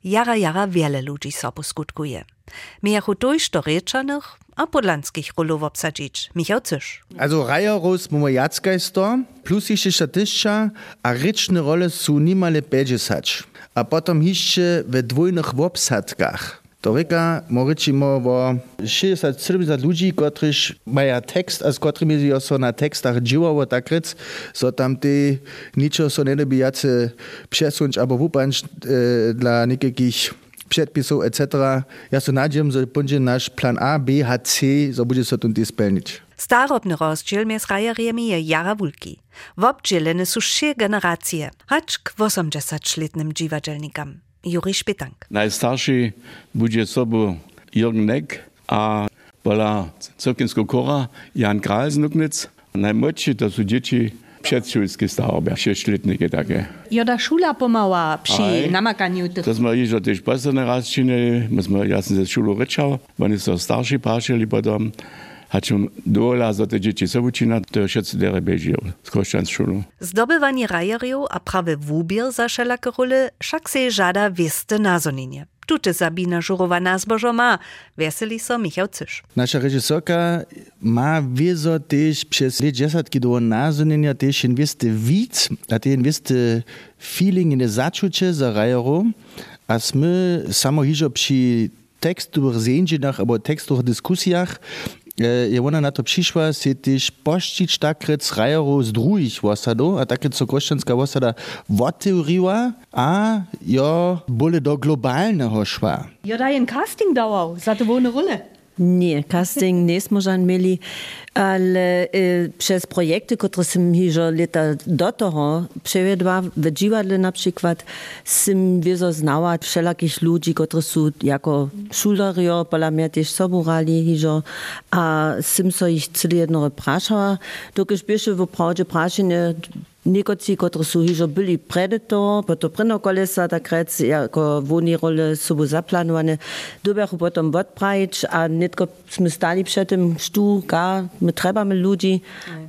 jara 0.05 0.37
jara 0.37 0.67
wiele 0.69 1.03
ludzi 1.03 1.33
sobu 1.33 1.63
skutkuje. 1.63 2.25
Mijachu 2.83 3.15
dojść 3.15 3.51
do 3.51 3.61
rečanych 3.61 4.25
a 4.57 4.67
podlanskich 4.67 5.31
rolów 5.39 5.63
obsadzić. 5.63 6.31
Michał 6.35 6.61
Cysz. 6.61 7.01
Also 7.19 7.47
Reiherus 7.47 8.11
Mumojackajster, 8.11 9.19
plus 9.45 9.71
jeszcze 9.71 9.93
statyszcza, 9.93 10.71
a 11.03 11.13
ryczne 11.13 11.61
role 11.61 11.91
są 11.91 12.19
niemale 12.19 12.63
bedżesać. 12.63 13.43
A 13.75 13.85
potem 13.85 14.23
jeszcze 14.23 14.85
we 14.87 15.03
dwójnych 15.03 15.61
obsadkach. 15.61 16.64
To 16.85 16.95
reka, 16.95 17.43
morycimo 17.49 18.07
o 18.07 18.55
60-70 18.79 19.85
ludzi, 19.85 20.13
którzy 20.13 20.75
mają 20.87 21.21
tekst, 21.21 21.63
a 21.63 21.73
z 21.73 21.79
którymi 21.79 22.31
so 22.41 22.59
na 22.59 22.73
tekstach 22.73 23.21
dziełało 23.21 23.67
tak 23.67 23.89
rec, 23.89 24.17
so 24.55 24.73
tam 24.73 24.97
ty 24.97 25.39
niczego 25.77 26.11
so 26.11 26.25
nie 26.25 26.37
by 26.37 26.57
jacy 26.57 27.11
przesunąć 27.51 27.99
albo 27.99 28.19
wupanć 28.19 28.63
e, 28.63 29.35
dla 29.35 29.67
niekakich 29.67 30.35
przedpisów, 30.69 31.25
etc. 31.25 31.47
Ja 32.11 32.21
so 32.21 32.33
nadzieję, 32.33 32.73
że 32.73 32.87
będzie 32.87 33.21
nasz 33.21 33.51
plan 33.51 33.79
A, 33.81 33.99
B, 33.99 34.25
H, 34.25 34.39
C, 34.39 34.67
so 34.95 35.05
będzie 35.05 35.25
so 35.25 35.39
tym 35.39 35.55
spełnić. 35.65 36.23
Starobny 36.37 36.97
rozdziel 36.97 37.47
między 37.47 37.67
rajerami 37.71 38.29
je 38.29 38.41
jara 38.41 38.75
wulki. 38.75 39.21
W 39.57 39.65
obdzielene 39.65 40.27
są 40.27 40.41
trzy 40.41 40.75
generacje, 40.75 41.51
hacz 41.67 41.99
k 41.99 42.13
80-letnym 42.19 43.33
dziwadelnikam. 43.33 44.24
Juri 44.45 44.75
Špitank. 44.75 45.27
Najstarší 45.31 46.13
bude 46.55 46.87
sobu 46.87 47.37
Jürgen 47.75 48.07
Neck 48.07 48.39
a 48.69 49.07
bola 49.45 49.91
Cokinsko 50.17 50.65
Kora 50.65 51.09
Jan 51.35 51.61
Král 51.61 51.91
z 51.91 51.99
Nuknic. 51.99 52.49
Najmłodší 52.75 53.35
to 53.39 53.51
sú 53.51 53.63
deti 53.63 54.11
předšulské 54.45 55.09
stavby, 55.09 55.57
šestletníky 55.57 56.29
také. 56.29 56.67
Joda 56.91 57.17
šula 57.17 57.55
pomała 57.55 58.19
przy 58.19 58.69
namakaniu 58.71 59.29
tych. 59.33 59.45
To 59.45 59.55
sme 59.55 59.73
již 59.73 60.05
tiež 60.05 60.21
posledný 60.21 60.69
raz 60.69 60.85
činili, 60.85 61.49
my 61.49 61.61
sme, 61.65 61.89
ja 61.89 62.05
som 62.05 62.21
ze 62.21 62.29
šulu 62.29 62.53
rečal, 62.59 63.01
oni 63.17 63.41
sú 63.41 63.57
starší 63.57 63.97
páčili 64.03 64.45
potom, 64.45 64.93
hačom 65.55 65.89
dola 66.07 66.53
za 66.53 66.67
te 66.67 66.81
dzieci 66.81 67.07
so 67.07 67.23
učina, 67.23 67.61
to 67.63 67.87
všetci 67.87 68.19
dere 68.19 68.41
bežil 68.43 68.83
z 69.07 69.11
kosčanskšulu. 69.11 69.83
Zdobywanie 70.01 70.67
rajeriów 70.67 71.27
a 71.31 71.39
prawy 71.41 71.77
wubier 71.77 72.33
za 72.33 72.49
wszelakie 72.49 72.91
role 72.99 73.31
však 73.39 73.71
se 73.71 73.91
żada 73.91 74.31
wieste 74.31 74.79
nazonienie. 74.79 75.47
Tute 75.67 75.95
Sabina 75.95 76.41
Żurowa 76.41 76.99
zbożo 76.99 77.33
ma, 77.33 77.59
weseli 77.97 78.39
so 78.41 78.59
Michał 78.59 78.89
Cysz. 78.89 79.23
Nasza 79.37 79.59
reżyserka 79.59 80.45
ma 80.83 81.23
wieso 81.23 81.81
też 81.81 82.25
przez 82.25 82.61
lat 82.61 82.75
dziesiątki 82.75 83.21
do 83.21 83.41
nazonienia 83.41 84.15
też 84.15 84.45
inwesty 84.45 84.91
widz, 84.91 85.49
a 85.71 85.79
te 85.79 85.89
inwesty 85.89 86.63
feeling 86.99 87.53
in 87.53 87.69
zaczucie 87.69 88.35
za 88.35 88.53
rajero, 88.53 89.05
a 89.69 89.79
my 89.95 90.45
samo 90.53 90.83
hižo 90.83 91.11
przy 91.11 91.71
tekstowych 92.01 92.61
zędzinach 92.61 93.21
albo 93.21 93.39
tekstowych 93.39 93.85
dyskusjach 93.85 94.61
je 95.19 95.61
ona 95.61 95.81
na 95.81 95.91
to 95.91 96.03
přišła, 96.03 96.53
se 96.53 96.75
też 96.75 97.11
pościć 97.11 97.79
takrec 97.79 98.33
rajerów 98.37 98.87
z 98.87 98.93
drugich 98.93 99.41
wosadów, 99.43 100.01
a 100.01 100.07
takrec 100.07 100.35
so 100.35 100.47
koščanská 100.47 100.95
wosada 100.97 101.35
otevriła, 101.81 102.73
a 102.93 103.43
jo 103.67 104.19
bole 104.29 104.61
do 104.61 104.77
globalnego 104.77 105.65
szła. 105.65 106.09
Jo 106.25 106.37
da 106.39 106.49
casting 106.67 107.15
dawał, 107.15 107.59
za 107.59 107.77
to 107.77 107.85
wolne 107.85 108.11
rolle. 108.11 108.55
Nie, 108.79 109.23
casting 109.25 109.87
nie 109.87 110.01
sme 110.01 110.39
mieli, 110.39 110.81
ale 111.35 112.11
e, 112.11 112.49
przez 112.59 112.87
projekty, 112.87 113.37
które 113.37 113.65
som 113.65 113.95
już 113.95 114.17
lata 114.17 114.75
do 114.87 115.13
toho 115.13 115.67
przewiedła 115.83 116.43
w 116.43 116.71
dziwadle 116.73 117.19
na 117.19 117.33
przykład, 117.33 117.85
som 118.25 118.81
wieso 118.81 119.13
znała 119.13 119.59
wszelakich 119.59 120.23
ludzi, 120.23 120.55
którzy 120.55 120.83
są 120.83 121.11
jako 121.23 121.69
szulerio, 121.93 122.65
pola 122.65 122.91
mnie 122.91 123.11
też 123.11 123.35
hižo, 123.87 124.43
a 124.91 125.35
som 125.41 125.71
so 125.71 125.87
ich 125.87 126.09
celi 126.09 126.39
jedno 126.39 126.71
praszała, 126.71 127.39
dokiż 127.75 128.05
bieše 128.05 128.35
w 128.35 128.47
prawdzie 128.47 128.85
praszenie 128.85 129.55
Niekotrzy, 130.07 130.57
którzy 130.57 130.85
są 130.85 131.01
już 131.01 131.23
byli 131.27 131.59
przed 131.59 132.09
to, 132.09 132.45
po 132.47 132.57
to 132.57 132.71
preno 132.71 133.01
kolesa, 133.01 133.49
tak 133.49 133.71
rec, 133.73 134.01
jako 134.01 134.63
woni 134.63 134.97
role 134.97 135.37
sobie 135.37 135.67
zaplanowane, 135.67 136.39
dobiachu 136.85 137.19
potem 137.19 137.55
odprawić, 137.55 138.25
a 138.31 138.49
netko 138.49 138.89
sme 139.09 139.31
stali 139.31 139.65
przed 139.65 139.89
tym, 139.89 140.17
stu, 140.19 140.63
ga, 140.67 141.09
my 141.21 141.33
trebamy 141.33 141.75
ludzi, 141.75 142.21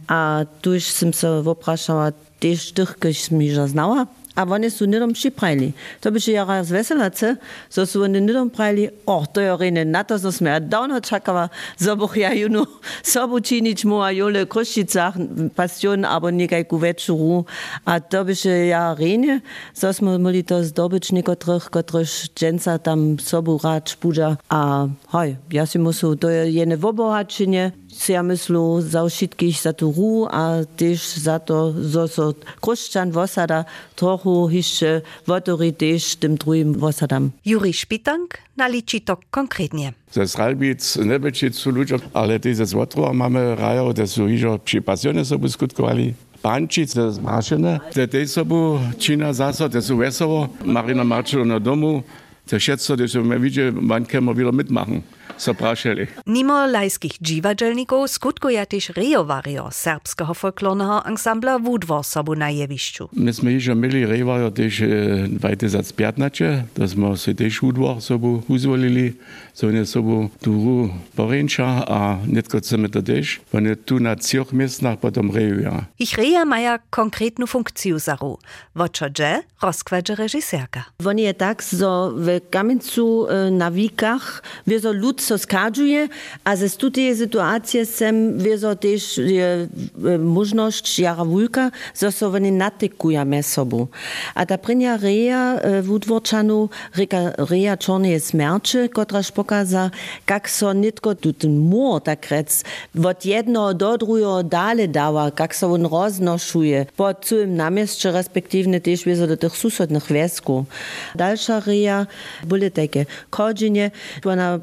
a 0.08 0.46
tu 0.62 0.74
już 0.74 0.84
som 0.84 1.14
se 1.14 1.42
wopraszała 1.44 2.12
też 2.40 2.72
tych, 2.72 2.96
których 2.96 3.32
mi 3.32 3.48
już 3.48 3.70
znała, 3.70 4.08
a 4.36 4.44
oni 4.44 4.68
sú 4.68 4.86
nedom 4.86 5.16
připravili. 5.16 5.74
To 6.04 6.12
by 6.12 6.20
ja 6.28 6.44
raz 6.44 6.68
veselace, 6.68 7.40
so 7.72 7.88
sú 7.88 8.04
oni 8.04 8.20
nedom 8.20 8.52
pravili, 8.52 8.92
o, 9.08 9.24
to 9.24 9.40
je 9.40 9.52
rejne 9.56 9.88
na 9.88 10.04
to, 10.04 10.20
so 10.20 10.32
sme 10.32 10.52
ja 10.52 10.60
davno 10.60 11.00
čakala, 11.00 11.48
so 11.82 11.96
boh 11.96 12.12
ja 12.12 12.36
juno 12.36 12.68
sobu 13.00 13.40
činič 13.40 13.88
mu 13.88 14.04
a 14.04 14.12
jole 14.12 14.46
Kruščicach, 14.46 15.16
passion, 15.56 16.04
abo 16.04 16.30
nekajku 16.30 16.76
večeru, 16.76 17.48
a 17.88 18.00
to 18.04 18.28
by 18.28 18.36
ja 18.68 18.92
rejne, 18.94 19.40
so 19.72 19.88
sme 19.96 20.20
mohli 20.20 20.44
to 20.44 20.60
zdobič 20.60 21.16
nekotrých, 21.16 21.72
kotrych 21.72 22.36
dženca 22.36 22.78
tam 22.84 23.16
sobu 23.16 23.56
rád 23.56 23.88
špúža, 23.88 24.36
a 24.52 24.92
hoj, 25.16 25.40
ja 25.48 25.64
si 25.64 25.80
musím, 25.80 26.20
to 26.20 26.28
je 26.28 26.52
jene 26.52 26.76
vobohačenie, 26.76 27.85
si 27.96 28.12
ja 28.12 28.22
myslю 28.22 28.84
za 28.84 29.08
všetkých 29.08 29.56
za 29.56 29.72
tú 29.72 29.96
hru 29.96 30.28
a 30.28 30.68
tiež 30.68 31.00
za 31.00 31.40
to, 31.40 31.72
že 31.72 32.04
so 32.12 32.26
Kruščan 32.60 33.16
vosada 33.16 33.64
trochu 33.96 34.52
ešte 34.52 35.08
votorí 35.24 35.72
tiež 35.72 36.20
tým 36.20 36.36
druhým 36.36 36.76
vosadám. 36.76 37.32
Juri 37.48 37.72
Špitank 37.72 38.44
naliči 38.60 39.08
to 39.08 39.16
konkrétnie. 39.32 39.96
Ze 40.12 40.28
Sralbic 40.28 40.84
nebeči 41.00 41.56
sú 41.56 41.72
ľudia, 41.72 42.04
ale 42.12 42.36
tie 42.40 42.52
ze 42.52 42.68
Zvotrova 42.68 43.16
máme 43.16 43.56
rajo, 43.56 43.96
kde 43.96 44.06
sú 44.08 44.28
ižo 44.28 44.60
przy 44.60 44.84
pasione 44.84 45.24
sobu 45.24 45.48
skutkovali. 45.48 46.12
Pančic, 46.44 46.94
to 46.94 47.10
je 47.10 47.18
zmrašené, 47.18 47.90
te 47.90 48.06
tej 48.06 48.30
sobu 48.30 48.78
čina 49.02 49.34
zasa, 49.34 49.66
te 49.66 49.82
sú 49.82 49.98
vesovo, 49.98 50.46
Marina 50.62 51.02
Marčilo 51.02 51.42
na 51.42 51.58
domu, 51.58 52.06
te 52.46 52.62
všetko, 52.62 53.02
te 53.02 53.06
sú 53.10 53.26
me 53.26 53.42
vidie, 53.42 53.74
man 53.74 54.06
kemo 54.06 54.30
wieder 54.30 54.54
mitmachen. 54.54 55.02
So 55.38 55.54
prašili. 55.54 56.08
Mimo 56.26 56.66
lajskich 56.66 57.12
dziwadželnikov 57.22 58.08
skutkuje 58.08 58.66
też 58.66 58.90
rejovario 58.90 59.72
serbskiego 59.72 60.34
folklornego 60.34 61.06
ansambla 61.06 61.60
Wódwor 61.60 62.04
sobu 62.04 62.36
na 62.36 62.50
jewišću. 62.50 63.10
My 63.14 63.34
smo 63.34 63.50
již 63.50 63.68
mieli 63.68 64.06
rejovario 64.06 64.52
też 64.52 64.82
2015, 65.30 66.64
to 66.74 66.88
smo 66.88 67.18
se 67.18 67.34
też 67.36 67.62
Wódwor 67.62 68.02
sobu 68.02 68.44
uzvolili, 68.48 69.14
so 69.54 69.68
oni 69.68 69.86
sobu 69.86 70.30
turu 70.42 70.90
poręcza, 71.16 71.86
a 71.88 72.18
netko 72.28 72.60
chcemy 72.60 72.90
to 72.90 73.02
też, 73.02 73.40
oni 73.54 73.76
tu 73.86 74.00
na 74.00 74.16
trzech 74.16 74.54
miejscach 74.54 75.00
potem 75.00 75.32
rejują. 75.32 75.84
Ich 76.00 76.18
reja 76.18 76.46
maja 76.46 76.80
konkretnu 76.90 77.48
funkciju 77.48 78.00
zaru. 78.00 78.38
Woczo 78.76 79.10
dże 79.10 79.42
rozkładże 79.62 80.16
reżyserka. 80.16 80.84
Oni 81.06 81.22
je 81.22 81.34
tak, 81.34 81.64
so 81.64 82.12
w 82.16 82.40
Kamencu 82.50 83.28
e, 83.30 83.52
na 83.52 83.72
wikach, 83.72 84.44
wie 84.68 84.80
so 84.80 84.94
lud 84.94 85.22
so 85.26 85.38
skadżuje, 85.38 86.10
a 86.44 86.56
ze 86.56 86.70
stutie 86.70 87.16
sytuacje 87.16 87.86
sem 87.86 88.38
wie 88.38 88.58
so 88.58 88.76
też 88.76 89.18
je 89.18 89.68
e, 90.06 90.18
możność 90.18 91.00
jara 91.00 91.26
wulka, 91.26 91.72
so 91.94 92.12
so 92.12 92.28
oni 92.28 92.52
natykuja 92.52 93.26
me 93.26 93.44
sobu. 93.44 93.88
A 94.36 94.46
ta 94.46 94.58
prynja 94.58 94.98
reja 94.98 95.56
e, 95.56 95.82
w 95.82 95.92
Udworczanu, 95.92 96.70
reja 97.38 97.78
czornie 97.78 98.20
smärcze, 98.20 98.90
kotraż 98.90 99.32
pokaza, 99.32 99.92
jak 100.30 100.50
so 100.50 100.74
nitko 100.74 101.16
tu 101.16 101.34
ten 101.34 101.58
mur 101.60 102.02
tak 102.02 102.30
rec, 102.32 102.64
od 103.06 103.26
jedno 103.26 103.74
do 103.74 103.98
drugiego 103.98 104.44
dale 104.44 104.88
dała, 104.88 105.32
jak 105.40 105.56
so 105.56 105.74
on 105.74 105.86
roznoszuje, 105.86 106.86
po 106.98 107.14
całym 107.14 107.56
namieście, 107.56 108.12
respektywnie 108.12 108.82
też 108.82 109.06
wie 109.06 109.16
so 109.16 109.28
do 109.28 109.38
tych 109.38 109.58
susodnych 109.58 110.12
wiesków. 110.12 110.66
Dalsza 111.16 111.60
reja, 111.60 112.08
boli 112.44 112.72
takie 112.72 113.06
chodzenie, 113.32 113.92
ona 114.26 114.60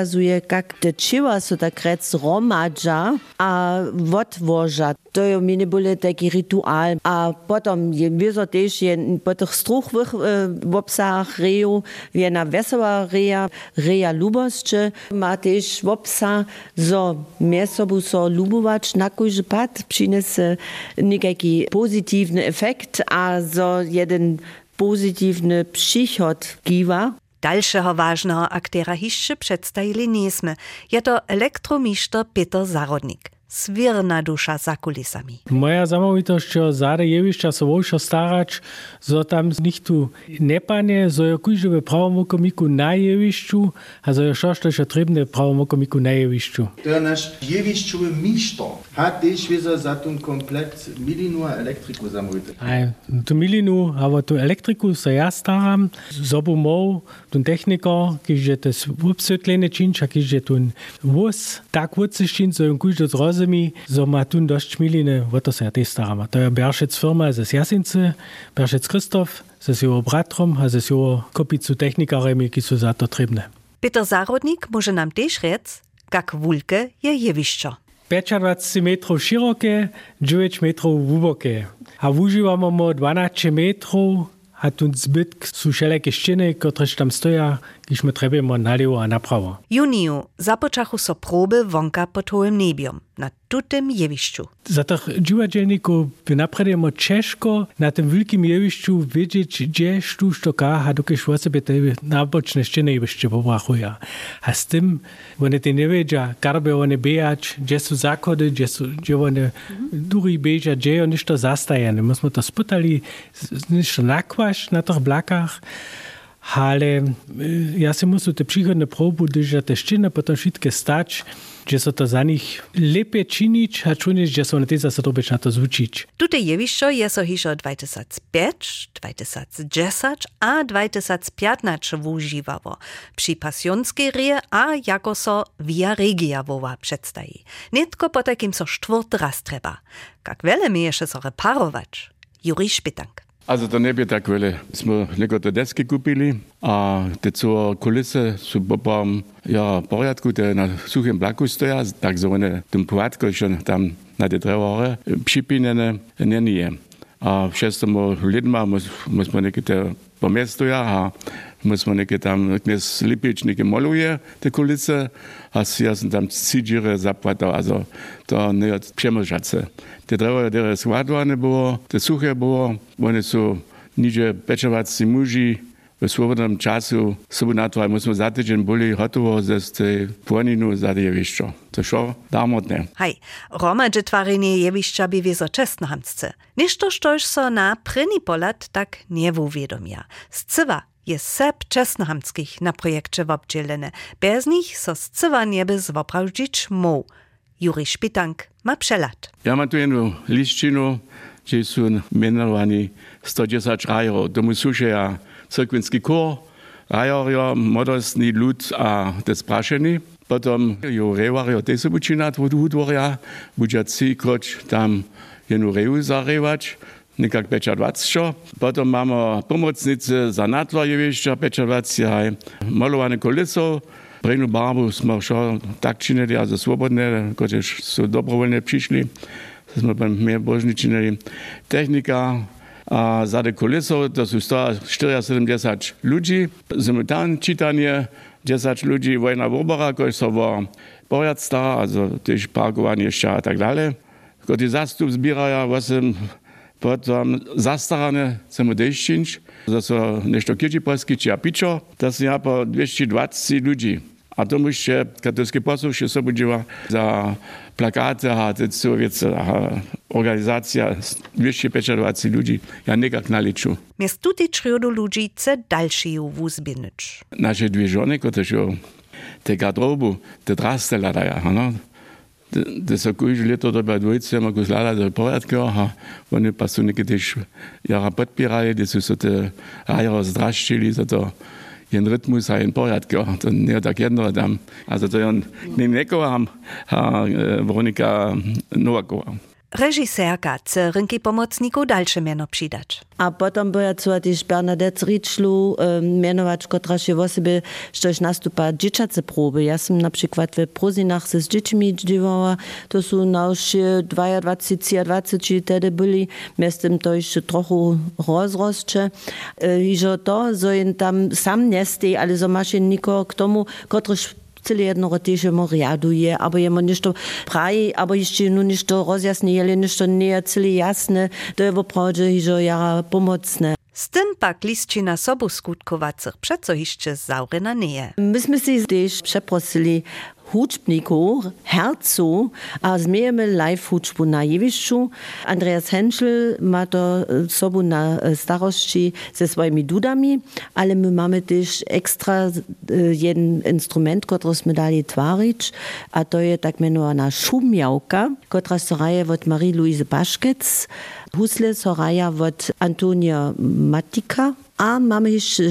pokazuje, 0.00 0.40
jak 0.40 0.74
čiva 0.96 1.40
so 1.40 1.56
tak 1.56 1.84
rec 1.84 2.00
romadža 2.14 3.20
a 3.38 3.84
odvoža. 3.92 4.94
To 5.12 5.20
je 5.20 5.40
meni 5.40 5.66
boli 5.66 5.96
taki 5.96 6.30
ritual. 6.30 6.96
A 7.04 7.32
potom 7.32 7.92
je 7.92 8.08
vizo 8.08 8.46
tež 8.46 8.82
je 8.82 8.96
po 9.20 9.34
tých 9.34 9.52
struchvých 9.52 10.10
e, 10.14 10.18
obsahách 10.64 11.36
reju, 11.36 11.84
je 12.14 12.30
na 12.30 12.44
veselá 12.48 13.04
reja, 13.12 13.52
reja 13.76 14.10
ľubosče, 14.16 15.12
má 15.12 15.36
tež 15.36 15.84
obsah, 15.84 16.48
zo 16.76 17.28
miesobu 17.36 18.00
so 18.00 18.24
ľubovač 18.24 18.96
na 18.96 19.10
kojže 19.10 19.42
pad 19.42 19.84
přinese 19.84 20.56
nekaký 20.96 21.68
pozitívny 21.68 22.46
efekt 22.46 23.04
a 23.10 23.42
zo 23.44 23.84
jeden 23.84 24.40
pozitívny 24.80 25.64
przychod 25.64 26.56
giwa. 26.64 27.19
Dalszego 27.42 27.94
ważnego 27.94 28.48
aktora 28.48 28.96
hiszczy 28.96 29.36
przedstawili 29.36 30.08
niesmy. 30.08 30.56
Je 30.92 31.02
to 31.02 31.20
Peter 32.24 32.66
Zarodnik. 32.66 33.30
Swirna 33.50 34.22
dusza 34.22 34.58
za 34.58 34.76
kulisami. 34.76 35.38
Moja 35.50 35.86
zamovitość, 35.86 36.52
że 36.52 36.72
zade 36.72 37.06
jewišća 37.06 37.52
so 37.52 37.66
vošo 37.66 37.98
starać, 37.98 38.60
zo 39.00 39.24
tam 39.24 39.52
z 39.52 39.60
nich 39.60 39.80
tu 39.80 40.08
je 40.28 41.38
kujže 41.38 41.68
v 41.68 41.82
pravom 41.82 42.18
okomiku 42.18 42.68
na 42.68 42.94
jevišću, 42.94 43.72
a 44.02 44.12
zo 44.12 44.22
je 44.22 44.34
šošto 44.34 44.70
še 44.70 44.84
trebne 44.84 45.24
v 45.24 45.26
pravom 45.26 45.60
okomiku 45.60 46.00
na 46.00 46.10
jevišću. 46.10 46.66
To 46.84 46.90
je 46.90 47.00
naš 47.00 47.20
jevišćowy 47.42 48.14
mister. 48.22 48.66
Hat 48.94 49.20
też 49.20 49.48
wieder 49.50 49.76
za 49.78 49.94
ten 49.94 50.18
komplet 50.18 50.90
milinu 50.98 51.48
elektriku 51.48 52.08
zamovitość. 52.08 52.58
Aj, 52.62 52.92
tu 53.26 53.34
milinu, 53.34 53.94
aber 53.98 54.22
tu 54.22 54.36
elektriku 54.36 54.94
se 54.94 55.14
ja 55.14 55.30
staram, 55.30 55.90
zobu 56.10 56.56
mou, 56.56 57.02
tu 57.30 57.38
techniker, 57.46 58.18
kiž 58.26 58.40
je 58.46 58.56
to 58.56 58.70
vopsvetlene 58.98 59.68
činč, 59.70 60.02
a 60.02 60.06
kiž 60.10 60.26
je 60.32 60.40
tu 60.42 60.54
vos, 61.02 61.62
tak 61.70 61.94
vociščin, 61.94 62.52
zo 62.52 62.66
je 62.66 62.74
kujže 62.74 63.06
zroz 63.06 63.46
mi, 63.46 63.72
so 63.86 64.06
ma 64.06 64.24
tu 64.26 64.42
dość 64.42 64.78
miliny, 64.82 65.22
o 65.32 65.40
to 65.40 65.52
se 65.52 65.64
ja 65.64 65.84
staramy. 65.84 66.26
To 66.28 66.38
je 66.38 66.50
Beršec 66.50 66.90
firma 66.90 67.32
ze 67.32 67.46
Jasince, 67.46 68.14
Beršec 68.54 68.88
Christoph, 68.88 69.46
ze 69.60 69.72
jego 69.72 70.02
bratrom, 70.02 70.58
a 70.58 70.68
ze 70.68 70.82
jego 70.82 71.22
kopicu 71.32 71.74
technikaremi, 71.74 72.50
ki 72.50 72.60
su 72.60 72.76
za 72.76 72.92
to 72.94 73.06
trebne. 73.06 73.48
Peter 73.80 74.04
Zarodnik 74.04 74.68
może 74.70 74.92
nam 74.92 75.10
też 75.12 75.42
rec, 75.42 75.82
jak 76.12 76.34
wulke 76.34 76.90
je 77.02 77.14
jewišćo. 77.14 77.76
25 78.10 78.82
metrów 78.82 79.22
szerokie, 79.22 79.88
9 80.20 80.62
metrów 80.62 81.06
głębokie. 81.06 81.66
A 81.98 82.10
używamy 82.10 82.94
12 82.94 83.52
metrów, 83.52 84.26
a 84.60 84.68
tu 84.68 84.92
zbyt 84.92 85.40
sú 85.48 85.72
všelijaké 85.72 86.12
štiny, 86.12 86.60
ktoré 86.60 86.84
tam 86.92 87.08
stoja, 87.08 87.64
když 87.88 88.04
my 88.04 88.12
trebujeme 88.12 88.60
nalivo 88.60 89.00
a 89.00 89.08
napravo. 89.08 89.56
Juniu 89.72 90.28
započachu 90.36 91.00
so 91.00 91.16
proby 91.16 91.64
vonka 91.64 92.04
pod 92.06 92.28
hołym 92.30 92.60
nebiom, 92.60 93.00
na 93.20 93.30
tutym 93.48 93.90
jewišću. 93.90 94.48
Za 94.64 94.84
tych 94.84 95.08
dziwadzielników 95.20 96.06
napredujemy 96.36 96.92
ciężko 96.92 97.66
na 97.78 97.90
tym 97.90 98.10
wielkim 98.10 98.44
jewišću 98.44 99.00
wiedzieć, 99.00 99.62
gdzie 99.68 100.02
sztu 100.02 100.32
sztoka, 100.32 100.84
a 100.86 100.94
dokiż 100.94 101.26
sobie 101.36 101.62
te 101.62 101.72
naboczne 102.02 102.64
ściany 102.64 102.92
jeszcze 102.92 103.30
pobrachuje. 103.30 103.94
A 104.42 104.54
z 104.54 104.66
tym, 104.66 105.00
one 105.40 105.60
te 105.60 105.72
nie 105.72 105.88
wiedzia, 105.88 106.34
garby 106.40 106.76
one 106.76 106.98
bejać, 106.98 107.54
gdzie 107.58 107.80
są 107.80 107.96
zakłady, 107.96 108.50
gdzie, 108.50 108.68
są, 108.68 108.84
gdzie 108.96 109.18
one 109.18 109.50
dury 109.92 110.38
bejać, 110.38 110.78
gdzie 110.78 111.04
one 111.04 111.18
to 111.18 111.38
zastajane. 111.38 112.02
Myśmy 112.02 112.30
to 112.30 112.42
spytali, 112.42 113.00
ništo 113.70 114.02
nakłaść 114.02 114.70
na 114.70 114.82
tych 114.82 114.98
blakach, 114.98 115.60
hale. 116.54 116.90
E, 116.96 117.04
ja 117.78 117.92
sam 117.94 118.10
musel 118.14 118.34
te 118.34 118.44
prihodne 118.44 118.86
probu 118.90 119.28
držati 119.30 119.72
teščine, 119.72 120.10
potem 120.10 120.36
šitke 120.36 120.72
stač, 120.74 121.22
že 121.70 121.78
so 121.78 121.92
to 121.94 122.06
za 122.10 122.22
njih 122.26 122.42
lepe 122.74 123.22
činič, 123.24 123.84
a 123.86 123.94
čuniš, 123.94 124.32
že 124.34 124.44
so 124.44 124.58
na 124.58 124.66
te 124.66 124.78
za 124.78 124.90
se 124.90 125.02
dobeč 125.02 125.30
na 125.30 125.38
to 125.38 125.52
zvučič. 125.54 126.06
Tute 126.18 126.40
je 126.40 126.56
višo, 126.58 126.90
je 126.90 127.08
so 127.08 127.22
hišo 127.22 127.54
2005, 127.60 128.90
2010, 128.98 130.26
a 130.40 130.52
2015 130.66 131.96
vúživavo. 132.02 132.76
Pri 133.14 133.38
pasionskej 133.38 134.10
rie 134.10 134.36
a 134.50 134.74
jako 134.74 135.14
so 135.14 135.44
via 135.62 135.94
regia 135.94 136.42
vova 136.42 136.74
predstají. 136.80 137.46
Netko 137.72 138.10
po 138.10 138.26
takým 138.26 138.50
so 138.50 138.66
štvrt 138.66 139.22
raz 139.22 139.46
treba. 139.46 139.78
Kak 140.26 140.42
veľa 140.42 140.68
mi 140.68 140.88
je 140.90 141.02
še 141.02 141.06
so 141.06 141.22
reparovať? 141.22 142.10
Juri 142.42 142.66
Špitank. 142.66 143.29
Also 143.50 143.66
to 143.68 143.78
ne 143.78 143.92
bi 143.92 144.06
tako 144.06 144.32
veli. 144.32 144.54
Smo 144.72 145.06
nekote 145.18 145.50
deske 145.50 145.82
kupili, 145.84 146.34
a 146.62 147.06
te 147.20 147.30
co 147.30 147.74
kulise 147.82 148.36
so 148.38 148.60
pa 148.84 149.02
ja, 149.44 149.82
porядku, 149.90 150.30
te 150.32 150.54
na 150.54 150.68
suhem 150.86 151.18
blaku 151.18 151.48
stoja, 151.48 151.82
tako 152.00 152.18
zvone 152.18 152.62
tem 152.70 152.84
povadko, 152.86 153.32
še 153.32 153.48
tam 153.66 153.88
na 154.18 154.28
te 154.28 154.38
drevore, 154.38 154.96
připinjene, 155.26 155.98
ne 156.18 156.40
nije. 156.40 156.70
A 157.18 157.48
v 157.50 157.58
šestem 157.58 157.96
letu 158.22 158.46
smo, 158.46 159.24
smo 159.24 159.40
nekaj 159.40 159.94
po 160.20 160.28
mestu, 160.28 160.70
ja, 160.70 160.84
a 160.86 161.10
musimo 161.62 161.94
neke 161.94 162.18
tam 162.18 162.58
knes 162.58 163.02
lipič 163.02 163.44
neke 163.44 163.64
moluje 163.64 164.18
te 164.40 164.50
kulice, 164.50 165.08
a 165.52 165.64
ja 165.78 165.94
sam 165.94 166.10
tam 166.10 166.28
cidžire 166.28 166.98
zaplatao, 166.98 167.52
also 167.52 167.84
to 168.26 168.52
ne 168.52 168.72
od 168.72 168.92
přemožace. 168.92 169.66
Te 170.06 170.16
drevo, 170.16 170.48
które 170.48 170.76
składwane 170.76 171.36
było, 171.36 171.78
te 171.88 172.00
suche 172.00 172.34
było, 172.34 172.76
one 173.02 173.22
są 173.22 173.58
niže 173.96 174.32
pečovací 174.32 175.06
muži, 175.06 175.58
v 176.00 176.08
svobodnom 176.08 176.56
času 176.56 177.12
sobu 177.28 177.52
na 177.52 177.68
to, 177.68 177.84
a 177.84 177.88
musíme 177.88 178.16
za 178.16 178.32
týždeň 178.32 178.64
boli 178.64 178.96
hotovo 178.96 179.36
ze 179.44 179.60
tej 179.60 180.08
pôninu 180.24 180.72
za 180.72 180.96
jevišťo. 180.96 181.76
To 181.76 181.80
šo 181.84 182.16
dámodné. 182.32 182.88
Hej, 182.96 183.20
romadže 183.52 184.08
tvarenie 184.08 184.64
jevišťa 184.64 185.04
by 185.12 185.18
wieso 185.20 185.46
čestnohamsce. 185.52 186.32
Ništo 186.56 186.88
štož 186.88 187.20
so 187.20 187.52
na 187.52 187.76
první 187.76 188.24
polat 188.24 188.72
tak 188.72 189.04
nevúviedomia. 189.12 190.08
Scywa 190.32 190.89
je 191.10 191.18
sep 191.18 191.66
čestnohamských 191.66 192.62
na 192.62 192.70
projekcie 192.70 193.26
wobdzielene. 193.26 193.90
Bez 194.22 194.46
nich 194.46 194.78
so 194.78 194.94
scywa 194.94 195.42
nieby 195.44 195.78
zwoprawdzić 195.82 196.70
mu. 196.70 197.04
Juri 197.60 197.86
Szpitank 197.86 198.46
ma 198.64 198.76
przelat. 198.76 199.30
Ja 199.44 199.56
mam 199.56 199.68
tu 199.68 199.76
jedną 199.76 200.12
liszczinu, 200.28 200.98
gdzie 201.44 201.64
są 201.64 202.00
mianowani 202.12 202.90
110 203.22 203.84
rajerov. 203.84 204.28
Tomu 204.28 204.54
slušaja 204.54 205.18
crkvenski 205.48 206.00
kor, 206.00 206.36
rajarjo, 206.88 207.54
modostni 207.54 208.32
lud 208.32 208.72
a 208.78 209.12
te 209.24 209.34
sprašeni. 209.34 210.00
Potom 210.28 210.76
jo 210.82 211.14
revarjo 211.16 211.62
te 211.62 211.78
se 211.78 211.88
bučinat 211.88 212.38
od 212.38 212.52
hudvorja, 212.52 213.16
budža 213.56 213.84
cikroč 213.84 214.56
tam 214.70 215.02
jednu 215.48 215.72
reju 215.72 216.02
zarevač, 216.02 216.76
nekak 217.20 217.52
peča 217.52 217.76
20. 217.76 218.32
Potom 218.60 218.88
mamy 218.88 219.44
pomocnice 219.48 220.32
za 220.32 220.46
natvarjevišća, 220.46 221.36
peča 221.36 221.66
20, 221.66 222.34
malowane 222.68 223.18
koliso, 223.18 223.80
Brejnu 224.22 224.46
barbu 224.46 224.92
smo 224.92 225.20
šo 225.20 225.58
tak 225.80 225.98
činili, 225.98 226.36
a 226.36 226.44
za 226.46 226.58
svobodne, 226.60 227.32
kočež 227.36 227.80
su 227.80 228.06
dobrovoljne 228.06 228.60
přišli, 228.60 229.06
smo 229.76 229.94
pa 229.94 230.08
mehr 230.08 230.38
božni 230.38 230.74
činili. 230.74 231.16
Technika, 231.68 232.44
A 232.90 233.22
za 233.22 233.38
te 233.42 233.54
kulisou 233.54 234.10
to 234.10 234.26
sú 234.26 234.42
170 234.42 234.82
ľudí. 236.02 236.50
Simultán 236.74 237.38
čítanie 237.38 238.10
10 238.42 238.82
ľudí 238.82 239.14
vojna 239.14 239.46
v 239.46 239.62
obora, 239.62 239.94
koji 239.94 240.10
so 240.10 240.26
poriad 241.06 241.38
stará, 241.38 241.86
also 241.86 242.18
tiež 242.18 242.50
parkovanie 242.50 243.06
ešte 243.06 243.30
a 243.30 243.38
tak 243.38 243.62
ďalej. 243.62 243.94
Kto 244.42 244.58
zastup 244.66 245.14
zbieraja 245.14 245.70
8 245.70 246.39
potom 246.80 247.38
zastarané 247.56 248.40
chcemy 248.48 248.74
dešćinč, 248.74 249.38
za 249.68 249.80
so 249.84 250.24
nešto 250.24 250.56
kieči 250.56 250.80
polski 250.80 251.16
či 251.16 251.28
a 251.30 251.36
pičo, 251.36 251.84
to 252.00 252.08
sú 252.08 252.24
ja 252.24 252.40
po 252.40 252.64
220 252.64 253.60
ľudí. 253.60 254.00
A 254.36 254.46
to 254.46 254.56
jeszcze 254.56 255.06
katolski 255.22 255.60
posłuch 255.60 255.96
się 255.96 256.08
sobie 256.08 256.34
działa 256.34 256.64
za 256.88 257.36
plakaty, 257.76 258.30
a 258.32 258.54
to 258.54 258.68
co 258.68 258.96
wiec, 258.96 259.24
organizacja 260.08 260.96
225 261.34 262.24
ludzi, 262.24 262.60
ja 262.86 262.96
nikak 262.96 263.30
naliczu. 263.30 263.76
Mies 263.98 264.18
tuti 264.18 264.48
triodu 264.48 264.90
ludzi 264.90 265.30
chce 265.36 265.56
další 265.68 266.18
wuzbinič. 266.18 267.20
Nasze 267.38 267.68
dwie 267.68 267.88
żony, 267.88 268.18
które 268.18 268.44
się 268.44 268.76
te 269.44 269.56
garderobu, 269.56 270.16
te 270.44 270.56
draste 270.56 270.98
ladaja, 270.98 271.42
no. 271.52 271.72
dessa 272.82 273.12
coisa 273.14 273.42
ali 273.42 273.56
toda 273.56 273.82
para 273.82 273.98
doite, 273.98 274.36
uma 274.36 274.52
coisa 274.52 274.74
lá 274.74 274.94
de 274.94 275.10
porta, 275.10 275.62
ha, 275.62 275.94
quando 276.28 276.46
eu 276.46 276.52
passo 276.52 276.82
no 276.82 276.92
que 276.92 277.04
deixa, 277.04 277.46
e 277.88 277.92
das 277.92 278.04
ist 278.04 278.28
piraia, 278.34 278.74
desse 278.74 279.00
sote, 279.00 279.52
aí 279.86 280.08
os 280.08 280.32
drastilhos, 280.32 280.98
até, 280.98 281.32
ihren 281.90 282.06
Rhythmus 282.06 282.50
ein 282.50 282.72
Bauert 282.72 283.08
gehabt 283.08 283.44
und 283.44 283.64
nicht 283.64 283.84
erkennen 283.84 284.18
also 284.18 284.40
haben. 284.40 284.60
Also, 284.86 285.08
den 285.08 285.44
Neko 285.76 286.22
haben, 286.22 286.48
äh, 286.88 287.66
Veronika 287.66 288.32
äh, 288.32 288.78
Novak 288.78 289.08
gehabt. 289.08 289.49
Chce 289.72 290.92
rynki 290.92 291.20
pomocníkov 291.20 291.86
dalsze 291.86 292.20
miano 292.20 292.46
přidać. 292.46 293.00
A 293.18 293.30
potom 293.30 293.72
by 293.72 293.82
ja 293.82 293.94
też 293.94 294.44
Bernadette 294.44 295.06
Ritschlu 295.06 295.76
um, 295.78 296.20
mianować, 296.20 296.66
która 296.66 296.98
się 296.98 297.14
w 297.14 297.28
sobie 297.28 297.62
coś 297.92 298.20
nastupa 298.20 298.72
dzieciace 298.72 299.22
próby. 299.22 299.64
Ja 299.64 299.78
sam 299.78 299.98
na 299.98 300.10
przykład 300.10 300.56
w 300.56 300.66
Prozinach 300.66 301.28
ze 301.28 301.40
z 301.40 301.48
dziećmi 301.48 301.94
dziewała, 301.94 302.56
to 302.88 303.02
są 303.02 303.24
na 303.24 303.46
już 303.46 303.76
22, 304.04 304.40
23 305.10 305.60
wtedy 305.60 305.90
byli, 305.90 306.28
miastem 306.58 306.98
to 306.98 307.14
jeszcze 307.14 307.42
trochę 307.42 307.98
rozrostcze. 308.28 309.10
I 309.82 309.96
że 309.96 310.18
to, 310.18 310.54
że 310.54 310.72
tam 310.98 311.34
sam 311.34 311.70
nie 311.70 311.84
stej, 311.84 312.16
ale 312.16 312.36
że 312.36 312.48
masz 312.48 312.72
nikogo 312.72 313.24
k 313.24 313.34
tomu, 313.34 313.66
celé 314.62 314.92
jednoho 314.92 315.18
týžemo 315.18 315.66
riaduje, 315.66 316.36
abo 316.36 316.58
jemo 316.58 316.80
nešto 316.80 317.14
praji, 317.46 317.92
abo 317.96 318.14
ešte 318.14 318.50
nu 318.50 318.62
nešto 318.62 319.04
rozjasne, 319.04 319.52
jeli 319.52 319.76
nešto 319.76 320.06
nie 320.06 320.32
je 320.36 320.40
celé 320.46 320.80
jasné, 320.80 321.30
to 321.56 321.64
je 321.64 321.70
woprawdzie 321.72 322.28
že 322.40 322.64
ja 322.64 323.02
pomocne. 323.08 323.80
Z 323.92 324.08
tym 324.08 324.28
pak 324.38 324.64
listina 324.64 325.16
sobu 325.16 325.48
skutkowacych 325.48 326.36
przeco 326.36 326.72
jeszcze 326.72 327.16
zaurena 327.16 327.74
nie. 327.74 328.14
Myśmy 328.18 328.60
się 328.60 328.86
też 328.86 329.22
przeprosili 329.22 330.02
hudžbníků, 330.52 331.42
herců 331.64 332.52
a 332.82 332.98
změjeme 332.98 333.44
live 333.44 333.82
hudžbu 333.90 334.24
na 334.24 334.42
jevišću. 334.42 335.10
Andreas 335.46 335.88
Henschel 335.88 336.54
má 336.60 336.86
to 336.86 337.26
sobu 337.48 337.82
na 337.82 338.18
starosti 338.34 339.12
ze 339.34 339.48
svojimi 339.48 339.82
dudami, 339.82 340.40
ale 340.74 340.94
my 340.94 341.10
mamy 341.10 341.42
też 341.42 341.84
ekstra 341.90 342.50
jeden 343.12 343.62
instrument, 343.66 344.26
który 344.26 344.54
sme 344.54 344.72
dali 344.72 345.02
tvarič, 345.02 345.72
a 346.12 346.24
to 346.24 346.38
je 346.38 346.58
tak 346.58 346.80
menowana 346.80 347.30
šumjavka, 347.30 348.30
która 348.48 348.78
soraje 348.78 349.24
od 349.28 349.46
Marie-Louise 349.46 350.04
Baškec, 350.04 350.86
husle 351.36 351.74
soraja 351.74 352.28
od 352.28 352.70
Antonia 352.80 353.54
Matika, 353.58 354.54
a 354.80 354.98
mamy 355.00 355.30
jeszcze 355.30 355.62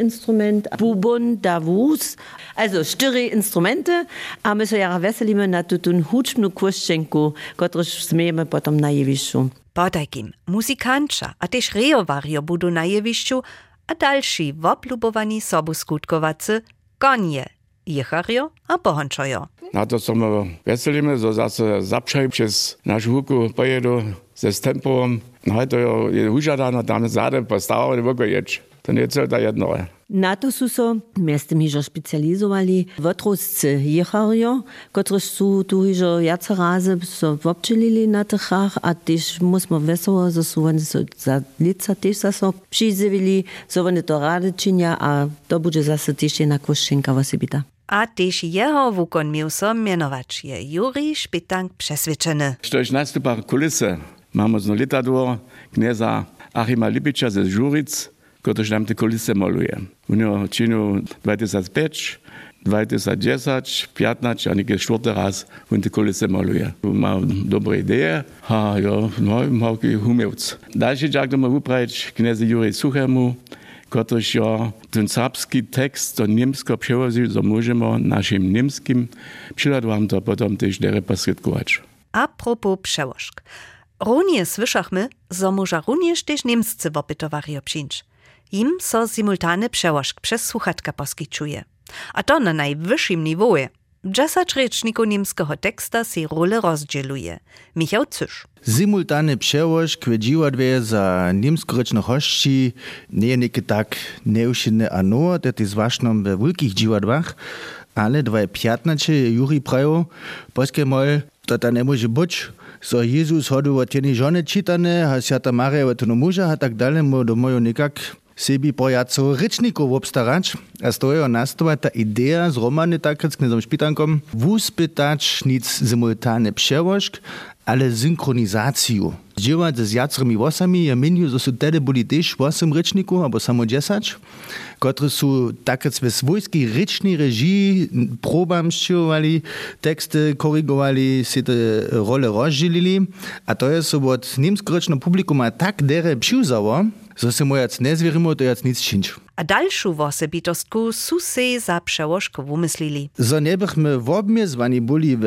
instrument, 0.00 0.68
bubon 0.78 1.36
davus, 1.36 2.16
also 2.56 2.84
štyri 2.84 3.26
instrumente, 3.26 4.06
a 4.42 4.54
my 4.54 4.66
so 4.66 4.76
jara 4.76 4.98
veselíme 4.98 5.44
na 5.44 5.60
tutun 5.60 6.00
hudžbnú 6.00 6.48
kurščenku, 6.56 7.36
ktorúž 7.60 8.08
smejeme 8.08 8.48
potom 8.48 8.80
na 8.80 8.88
jevišću. 8.88 9.52
Podajkim, 9.76 10.32
muzikanča, 10.48 11.36
a 11.36 11.44
tež 11.52 11.76
rejovario 11.76 12.40
budu 12.40 12.72
na 12.72 12.88
jevišću, 12.88 13.42
a 13.86 13.92
další 13.94 14.56
woblubowani 14.56 15.40
sobu 15.40 15.74
skutkowacy, 15.74 16.64
konie, 16.98 17.44
jechario 17.86 18.50
a 18.68 18.80
bohončojo. 18.80 19.52
Na 19.74 19.84
to 19.84 20.00
som 20.00 20.16
veselíme, 20.64 21.20
zo 21.20 21.36
zase 21.36 21.84
zapšaj 21.84 22.26
przez 22.32 22.80
našu 22.88 23.20
huku 23.20 23.52
pojedu 23.52 24.16
ze. 24.32 24.48
No, 25.46 25.54
Najto 25.54 25.78
je 26.10 26.30
užara 26.30 26.70
na 26.70 26.82
tam 26.82 27.08
zade, 27.08 27.42
pa 27.48 27.60
stava 27.60 27.96
ne 27.96 28.02
bo 28.02 28.24
ječ. 28.24 28.60
To 28.86 28.92
nie 28.92 29.08
cel 29.08 29.26
ta 29.26 29.38
jedno. 29.38 29.74
Ja. 29.74 29.86
Na 30.08 30.36
to 30.36 30.52
so 30.52 30.68
se 30.68 30.82
mesta 31.18 31.54
mižo 31.54 31.82
specializovali, 31.82 32.86
votrovci 32.98 33.66
jeharijo, 33.66 34.62
kateri 34.92 35.20
so 35.20 35.62
tu 35.62 35.82
že 35.92 36.22
jace 36.22 36.54
raze 36.54 36.94
so 37.02 37.38
občelili 37.44 38.06
na 38.06 38.24
tehah, 38.24 38.78
a 38.82 38.94
tež 38.94 39.40
mu 39.40 39.58
smo 39.58 39.78
veselo, 39.78 40.30
da 40.30 40.42
so 40.42 40.62
oni 40.62 40.80
so 40.80 41.02
za 41.16 41.42
lica 41.58 41.94
tež 41.94 42.16
za 42.16 42.32
so 42.32 42.52
prizivili, 42.70 43.44
so 43.68 43.82
oni 43.82 44.02
to 44.02 44.20
rade 44.20 44.52
činja, 44.56 44.96
a 45.00 45.28
to 45.48 45.58
bo 45.58 45.70
že 45.70 45.82
zase 45.82 46.14
tež 46.14 46.40
ena 46.40 46.58
koščenka 46.58 47.12
vasebita. 47.12 47.66
A 47.88 48.06
też 48.06 48.44
jeho 48.44 48.92
wukon 48.92 49.30
mił 49.30 49.50
som 49.50 49.78
mianować 49.78 50.44
je 50.44 50.62
Juri 50.62 51.14
Szpitank 51.14 51.72
przeswieczony. 51.78 52.54
Stoisz 52.62 52.90
nastupa 52.90 53.36
kulisy. 53.42 53.96
Máme 54.36 54.60
zno 54.60 54.76
litador 54.76 55.40
knieza 55.72 56.28
Achima 56.52 56.92
Lipicza 56.92 57.32
ze 57.32 57.48
Žuric, 57.48 58.12
ktorý 58.44 58.68
nám 58.68 58.84
tie 58.84 58.94
kulise 58.94 59.32
maluje. 59.32 59.72
U 60.06 60.14
neho 60.14 60.44
činu 60.46 61.02
2005, 61.24 62.20
2010, 62.62 63.90
15 63.94 64.50
a 64.50 64.52
niekde 64.52 64.76
štvrtý 64.76 65.10
raz 65.16 65.48
on 65.72 65.80
tie 65.80 65.90
kulise 65.90 66.28
maluje. 66.28 66.68
Má 66.84 67.18
dobré 67.24 67.80
ideje 67.80 68.22
a 68.46 68.76
jo, 68.76 69.08
no, 69.18 69.42
má 69.50 69.74
taký 69.74 69.96
umievc. 69.96 70.60
Ďalší 70.76 71.06
ďak 71.10 71.32
to 71.32 71.36
má 71.40 71.48
upraviť 71.48 72.14
knieze 72.14 72.44
Juri 72.44 72.76
Suchemu, 72.76 73.34
ktorýž 73.90 74.28
jo 74.36 74.50
ten 74.90 75.06
srbský 75.06 75.62
text 75.70 76.18
do 76.18 76.26
niemsko 76.26 76.74
převozil, 76.74 77.30
so 77.30 77.42
môžeme 77.42 77.98
našim 78.02 78.42
niemským 78.42 79.06
przyladom 79.54 80.10
to 80.10 80.18
potom 80.20 80.58
tiež 80.58 80.82
dere 80.82 81.00
poskytkować. 81.02 81.82
A 82.14 82.26
Runie 84.00 84.46
słyszachmy, 84.46 85.08
że 85.30 85.52
może 85.52 85.80
również 85.86 86.22
też 86.22 86.44
niemscy 86.44 86.90
wopytowari 86.90 87.56
obczyńcz. 87.56 88.04
Im 88.52 88.76
so 88.80 89.08
simultane 89.08 89.70
przełożk 89.70 90.20
przez 90.20 90.44
słuchaczka 90.44 90.92
poskyčuje. 90.92 91.64
A 92.14 92.22
to 92.22 92.40
na 92.40 92.52
najwyższym 92.52 93.24
niwoje. 93.24 93.68
Dziesięć 94.04 94.54
rečników 94.56 95.06
niemskiego 95.06 95.56
teksta 95.56 96.04
si 96.04 96.26
role 96.26 96.60
rozdzieluje. 96.60 97.40
Michał 97.76 98.06
Cysz. 98.06 98.46
Simultane 98.68 99.36
przełożk 99.36 100.04
w 100.06 100.18
dziwadwie 100.18 100.82
za 100.82 101.32
niemskoryczne 101.34 102.02
hości 102.02 102.72
nie 103.10 103.36
niekie 103.36 103.62
tak 103.62 103.96
neušinne 104.26 104.90
ano, 104.90 105.38
to 105.38 105.48
jest 105.58 105.70
zwłaszcza 105.70 106.14
w 106.14 106.44
wielkich 106.44 106.74
dziwadwach, 106.74 107.36
ale 107.94 108.22
2015 108.22 109.30
Juri 109.30 109.60
prajo, 109.60 110.04
polskie 110.54 110.84
mol, 110.84 111.20
to 111.46 111.58
ta 111.58 111.70
nie 111.70 111.84
może 111.84 112.08
być, 112.08 112.48
so 112.86 113.02
Jezus 113.02 113.48
chodził 113.48 113.78
od 113.78 113.94
jednej 113.94 114.14
żony 114.14 114.44
czytane, 114.44 115.10
a 115.10 115.20
Święta 115.20 115.52
Maria 115.52 115.86
od 115.86 116.02
męża, 116.02 116.46
a 116.52 116.56
tak 116.56 116.74
dalej, 116.74 117.02
mo 117.02 117.24
do 117.24 117.36
mojo 117.36 117.58
nikak 117.60 118.16
sebi 118.36 118.68
pojacov 118.68 119.40
rečnikov 119.40 119.96
obstarač, 119.96 120.52
a 120.84 120.92
stojo 120.92 121.24
nastova 121.24 121.72
ta 121.80 121.88
ideja 121.96 122.52
zromane 122.52 123.00
takrat 123.00 123.32
s 123.32 123.40
knezom 123.40 123.64
Špitankom 123.64 124.20
v 124.28 124.44
uspetač 124.52 125.40
nic 125.48 125.64
simultane 125.64 126.52
pševošk, 126.52 127.16
ale 127.66 127.88
synchronizaciju. 127.90 129.10
Živati 129.36 129.84
z 129.84 129.94
jatrimi 129.94 130.36
vosami 130.36 130.86
je 130.86 130.94
menil, 130.94 131.32
da 131.32 131.40
so 131.40 131.50
tede 131.50 131.80
bili 131.80 132.04
tež 132.04 132.36
osem 132.38 132.70
rečnikov, 132.70 133.24
ali 133.24 133.40
samo 133.40 133.64
deset, 133.64 134.14
kateri 134.78 135.10
so 135.10 135.50
takrat 135.64 135.96
v 135.96 136.12
svojski 136.12 136.68
rečni 136.70 137.16
režiji 137.16 137.88
probam 138.20 138.70
ščivali, 138.70 139.42
tekste 139.80 140.36
korigovali, 140.36 141.24
se 141.24 141.42
te 141.42 141.88
role 141.90 142.28
razžilili, 142.28 143.08
a 143.48 143.56
to 143.56 143.72
je 143.72 143.82
so 143.82 143.98
od 143.98 144.28
nemskoročno 144.36 145.00
publikuma 145.00 145.50
tak 145.50 145.82
dere 145.82 146.14
pšivzalo, 146.14 146.84
że 147.16 147.32
się 147.32 147.44
mojac 147.44 147.80
nie 147.80 147.96
zwierzymy, 147.96 148.36
to 148.36 148.44
jac 148.44 148.64
nic 148.64 148.80
czynić. 148.80 149.14
A 149.36 149.44
dalszą 149.44 149.92
wosebitostku 149.92 150.92
su 150.92 151.20
se 151.20 151.60
za 151.60 151.80
przełożkę 151.80 152.42
wymyslili. 152.42 153.10
Za 153.18 153.40
nie 153.40 153.58
bychmy 153.58 153.94
obmiezwani 154.06 154.80
byli 154.80 155.16
w 155.16 155.24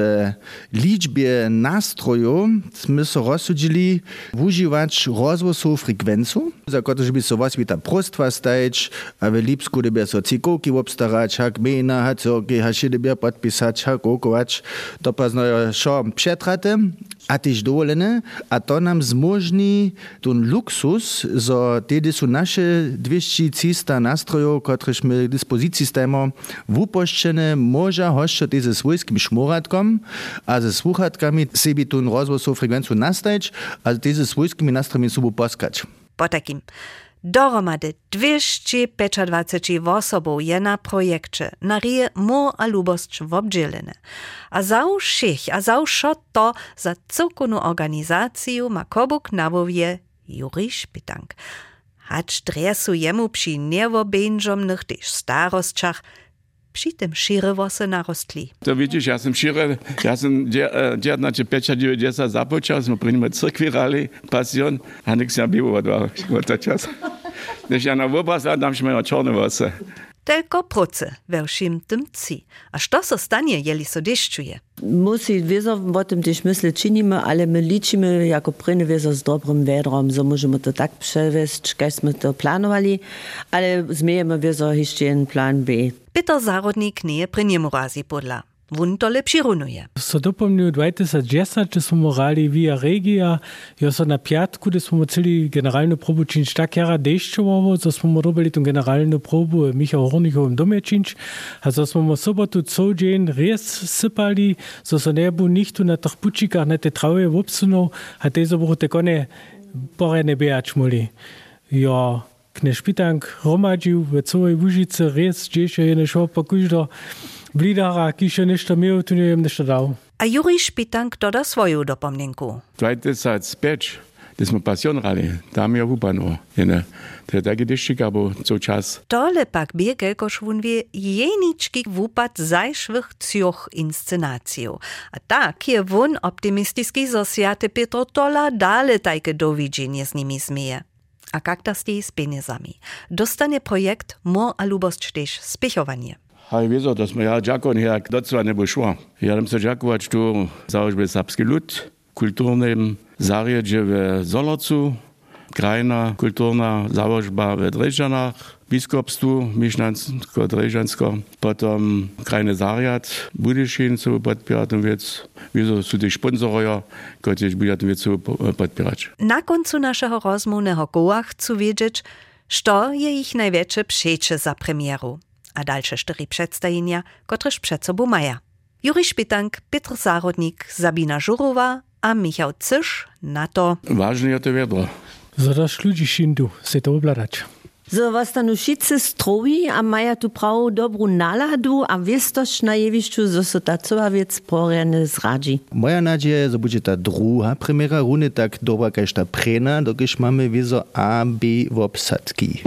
liczbie 0.73 1.47
nastrojów, 1.49 2.49
my 2.87 3.05
so 3.05 3.23
rozsudzili 3.23 4.01
używać 4.37 5.07
rozwoju 5.07 5.77
frekwencu, 5.77 6.51
za 6.67 6.81
którą 6.81 7.11
by 7.11 7.21
so 7.21 7.37
was 7.37 7.57
ta 7.67 7.77
prostwa 7.77 8.31
stajeć, 8.31 8.91
a 9.19 9.29
w 9.29 9.33
Lipsku 9.35 9.81
by 9.91 10.07
so 10.07 10.21
cikołki 10.21 10.71
obstarać, 10.71 11.37
hak 11.37 11.59
mena, 11.59 12.03
hak 12.03 12.21
zoki, 12.21 12.59
hak 12.59 12.75
się 12.75 12.89
podpisać, 13.19 13.83
hak 13.83 14.05
okować, 14.05 14.63
to 15.01 15.13
ateş 17.29 17.61
dovoljene, 17.61 18.21
a 18.49 18.59
to 18.59 18.79
nam 18.81 19.01
zmožni 19.01 19.93
ten 20.25 20.41
luksus, 20.49 21.25
zo 21.25 21.81
tede 21.87 22.11
su 22.11 22.27
naše 22.27 22.89
dvešči 22.97 23.51
cista 23.51 23.99
nastrojo, 23.99 24.59
kotrež 24.59 25.03
mi 25.03 25.27
dispoziciji 25.29 25.87
stajemo, 25.87 26.29
vupoščene, 26.67 27.53
moža 27.55 28.09
hoščati 28.15 28.61
ze 28.65 28.73
svojskim 28.73 29.21
šmoratkom, 29.21 29.99
a 30.45 30.61
ze 30.61 30.73
sluhatkami 30.73 31.47
sebi 31.53 31.85
ten 31.85 32.09
rozvoj 32.09 32.41
so 32.41 32.55
frekvencu 32.57 32.97
nastaječ, 32.97 33.51
a 33.83 33.93
teze 33.93 34.25
svojskimi 34.25 34.73
nastrojmi 34.73 35.09
subu 35.09 35.31
poskač. 35.31 35.85
Po 36.17 36.27
takim. 36.27 36.65
Dohromady 37.23 37.93
225 38.11 39.69
osobów 39.85 40.41
je 40.41 40.59
na 40.59 40.77
projekcie 40.77 41.51
na 41.61 41.79
rije 41.79 42.09
Mur 42.15 42.53
a 42.57 42.67
Lubost 42.67 43.11
w 43.21 43.33
obdzielene. 43.33 43.93
A 44.49 44.63
za 44.63 44.85
všich 44.99 45.49
a 45.51 45.61
za 45.61 45.83
to 46.31 46.53
za 46.77 46.95
cyrkunu 47.07 47.59
organizaciju 47.59 48.69
ma 48.69 48.85
kobuk 48.85 49.31
nawowie 49.31 49.99
Juri 50.27 50.71
Szpitank. 50.71 51.35
Hacz 51.97 52.41
dresu 52.41 52.93
jemu 52.93 53.29
przy 53.29 53.57
niewobędżomnych 53.57 54.83
też 54.83 55.07
starostczach 55.07 56.03
przy 56.73 56.93
tym 56.93 57.15
šire 57.15 57.53
wose 57.53 57.87
narostli. 57.87 58.49
To 58.63 58.75
widzisz, 58.75 59.07
ja 59.07 59.17
sam 59.17 59.33
šire, 59.33 59.77
ja 60.03 60.17
sam 60.17 60.45
1990 61.01 62.29
započal, 62.29 62.83
smo 62.83 62.97
pri 62.97 63.11
njima 63.13 63.29
crkvi 63.29 63.69
rali, 63.69 64.07
pasjon, 64.31 64.79
a 65.05 65.15
nik 65.15 65.31
sam 65.31 65.51
bio 65.51 65.73
od 65.73 65.87
od 65.87 66.61
čas. 66.61 66.87
Když 67.69 67.85
ja 67.85 67.95
na 67.95 68.05
obraz 68.05 68.43
dam 68.43 68.75
się 68.75 68.85
na 68.85 69.03
czarne 69.03 69.31
włosy. 69.31 69.71
Tylko 70.29 70.63
proce 70.63 71.15
we 71.29 71.43
všim 71.47 71.81
tym 71.81 72.05
ci. 72.13 72.45
A 72.71 72.77
što 72.77 73.03
se 73.03 73.17
stanie, 73.17 73.59
jeli 73.59 73.85
so 73.85 74.01
deščuje? 74.01 74.59
Musi 74.83 75.41
wieso 75.43 75.73
o 75.93 76.03
tym 76.03 76.23
też 76.23 76.43
myśleć 76.43 76.75
czynimy, 76.81 77.17
ale 77.21 77.47
my 77.47 77.61
liczymy 77.61 78.27
jako 78.27 78.51
pryny 78.51 78.85
wieso 78.85 79.13
z 79.13 79.23
dobrym 79.23 79.65
wiadrom, 79.65 80.11
so 80.11 80.23
możemy 80.23 80.59
to 80.59 80.73
tak 80.73 80.91
przewieźć, 80.91 81.75
jakśmy 81.81 82.13
to 82.13 82.33
planowali, 82.33 82.99
ale 83.51 83.85
zmiejemy 83.89 84.39
wieso 84.39 84.73
jeszcze 84.73 85.05
jeden 85.05 85.25
plan 85.25 85.63
B. 85.63 85.73
Peter 86.13 86.41
Zarodnik 86.41 87.03
nie 87.03 87.27
pri 87.27 87.45
njemu 87.45 87.69
razi 87.69 88.03
podla. 88.03 88.48
Wun 88.69 88.97
to 88.97 89.09
lepši 89.09 89.41
runuje. 89.41 89.87
So 89.97 90.19
dopomnil 90.21 90.69
2010, 90.71 91.71
če 91.73 91.81
smo 91.81 91.97
morali 92.03 92.45
via 92.47 92.75
regija, 92.77 93.39
jo 93.81 93.89
so 93.91 94.05
na 94.05 94.19
piatku, 94.21 94.69
da 94.69 94.79
smo 94.79 95.05
celi 95.09 95.49
generalno 95.49 95.97
probu 95.97 96.25
činč 96.29 96.53
tak 96.53 96.77
jara 96.77 96.99
deščovo, 97.01 97.73
so 97.81 97.89
smo 97.91 98.21
robili 98.21 98.51
tu 98.53 98.61
generalno 98.61 99.17
probu 99.19 99.71
Michał 99.73 100.05
Hornikovem 100.11 100.53
dome 100.55 100.81
činč, 100.85 101.15
a 101.65 101.73
so 101.73 101.87
smo 101.89 102.13
sobotu 102.13 102.61
cel 102.61 102.93
džen 102.93 103.31
res 103.33 103.65
sypali, 103.89 104.53
so 104.83 105.01
so 105.01 105.11
ne 105.11 105.31
nihtu 105.31 105.83
na 105.83 105.97
tih 105.97 106.13
pučikah 106.21 106.67
na 106.67 106.77
te 106.77 106.91
trave 106.91 107.25
vopsunov, 107.27 107.89
a 108.21 108.29
te 108.29 108.45
so 108.45 108.57
bohu 108.57 108.75
tako 108.75 109.01
ne 109.01 109.25
pore 109.97 110.23
ne 110.23 110.35
bejač 110.35 110.75
moli. 110.75 111.09
Jo, 111.71 112.21
knež 112.53 112.81
Pitank 112.81 113.25
hromadžił 113.41 114.03
w 114.03 114.21
całej 114.21 114.55
Łużycy 114.55 115.09
res, 115.09 115.49
gdzieś 115.49 115.77
je 115.77 116.05
pa 116.33 116.43
blidara, 117.53 118.11
ki 118.11 118.29
še 118.29 118.45
nešto 118.45 118.77
imel, 118.77 119.01
tu 119.03 119.15
ne 119.15 119.31
vem 119.31 119.41
nešto 119.41 119.63
dal. 119.63 119.93
A 120.19 120.27
Juri 120.27 120.59
Špitank 120.59 121.17
doda 121.19 121.43
svoju 121.43 121.83
dopomninku. 121.83 122.59
2005, 122.79 123.97
da 124.39 124.45
smo 124.45 124.59
pasjonrali, 124.59 125.31
tam 125.53 125.75
je 125.75 125.83
upano. 125.83 126.37
Jene, 126.55 126.83
to 127.25 127.37
je 127.37 127.43
taki 127.43 127.65
deščik, 127.65 128.01
abo 128.01 128.31
co 128.43 128.59
čas. 128.59 128.99
Tole 129.07 129.45
pak 129.45 129.73
biege, 129.75 130.13
kož 130.15 130.41
wun 130.41 130.61
wie 130.63 130.83
jenički 130.93 131.83
wupat 131.87 132.39
zajszwych 132.39 133.13
cioch 133.19 133.67
inscenaciju. 133.71 134.79
A 135.11 135.19
tak 135.19 135.67
je 135.67 135.83
wun 135.83 136.17
optimistiski 136.23 137.07
zosjate 137.07 137.69
Petro 137.69 138.05
Tola 138.05 138.49
dale 138.51 138.99
tajke 138.99 139.33
dowidzenie 139.33 140.05
z 140.05 140.13
nimi 140.13 140.39
zmieje. 140.39 140.83
A 141.31 141.39
die 141.85 142.03
z 142.03 142.11
pieniędzami? 142.11 142.79
Dostanie 143.11 143.61
projekt 143.61 144.17
Mor 144.23 144.53
a 144.57 144.65
Lubost 144.65 145.11
też 145.13 145.39
spichowanie. 145.41 146.15
Haj, 146.49 146.69
wieso, 146.69 146.95
da 146.95 147.07
smo 147.07 147.21
ja 147.21 147.41
džakon 147.41 147.77
jak 147.77 148.09
docela 148.09 148.43
nebo 148.43 148.65
šlo. 148.65 148.95
Ja 149.21 149.35
dam 149.35 149.47
se 149.47 149.59
džakovač 149.59 150.07
tu 150.09 150.47
zaožbe 150.67 151.05
sapski 151.07 151.43
lud, 151.43 151.91
kulturnym 152.13 152.97
zarjedzie 153.19 153.83
w 153.83 154.19
Zolorcu, 154.23 154.93
krajna 155.53 156.15
kulturna 156.17 156.85
założba 156.89 157.55
w 157.55 157.69
Dreżanach, 157.71 158.33
biskupstwu 158.69 159.45
mieszczańsko-dreżansko, 159.55 161.17
potem 161.39 162.09
krajny 162.23 162.55
zariad 162.55 163.29
Budyszin, 163.35 163.97
co 163.97 164.19
podpierają 164.19 164.81
wiec, 164.81 165.27
wieso 165.55 165.83
są 165.83 165.97
też 165.99 166.13
sponsorują, 166.13 166.81
którzy 167.21 167.55
będą 167.55 167.87
wiec 167.87 168.05
podpierać. 168.57 169.09
Na 169.19 169.41
końcu 169.41 169.79
naszego 169.79 170.19
rozmównego 170.19 170.87
koła 170.87 171.23
chcę 171.23 171.57
wiedzieć, 171.57 172.03
što 172.47 172.93
je 172.93 173.19
ich 173.19 173.35
największe 173.35 173.83
przejście 173.83 174.37
za 174.37 174.55
premieru, 174.55 175.19
a 175.59 175.63
dalsze 175.63 175.97
cztery 175.97 176.27
przedstawienia, 176.27 177.03
któreż 177.27 177.59
przed 177.59 177.85
sobą 177.85 178.05
mają. 178.05 178.35
Juri 178.83 179.03
Szpitank, 179.03 179.57
Petr 179.69 179.95
Zarodnik, 179.95 180.65
Sabina 180.71 181.19
Żurowa 181.19 181.81
a 182.01 182.13
Michał 182.13 182.51
Cysz 182.59 183.07
na 183.23 183.47
to. 183.47 183.77
Ważne 183.83 184.29
je 184.29 184.39
to 184.39 184.53
wiadro. 184.53 184.87
Zadaš 185.37 185.85
ljudi 185.85 186.07
šindu, 186.07 186.49
se 186.63 186.81
to 186.81 186.95
obladać. 186.95 187.45
So 187.93 188.11
was 188.11 188.33
dann 188.33 188.55
wszyscy 188.55 188.99
strowi, 188.99 189.67
a 189.69 189.83
maja 189.83 190.15
tu 190.15 190.29
prawo 190.29 190.71
dobrą 190.71 191.07
naladu, 191.07 191.83
a 191.87 191.99
wiestość 191.99 192.61
na 192.61 192.75
jewiszczu, 192.75 193.27
so 193.27 193.43
so 193.43 193.59
ta 193.59 193.77
cała 193.77 194.09
wiec 194.11 194.39
porene 194.39 195.07
zradzi. 195.07 195.59
Moja 195.71 196.01
nadzieja, 196.01 196.49
że 196.49 196.59
będzie 196.59 196.81
ta 196.81 196.97
druga 196.97 197.55
premiera 197.55 197.99
rundy 197.99 198.29
tak 198.29 198.57
dobra, 198.61 198.91
jak 198.97 199.11
ta 199.11 199.25
prena, 199.25 199.81
dokiż 199.81 200.19
mamy 200.19 200.49
wieso 200.49 200.83
A, 200.93 201.25
B 201.25 201.47
w 201.71 201.79
obsadki. 201.79 202.61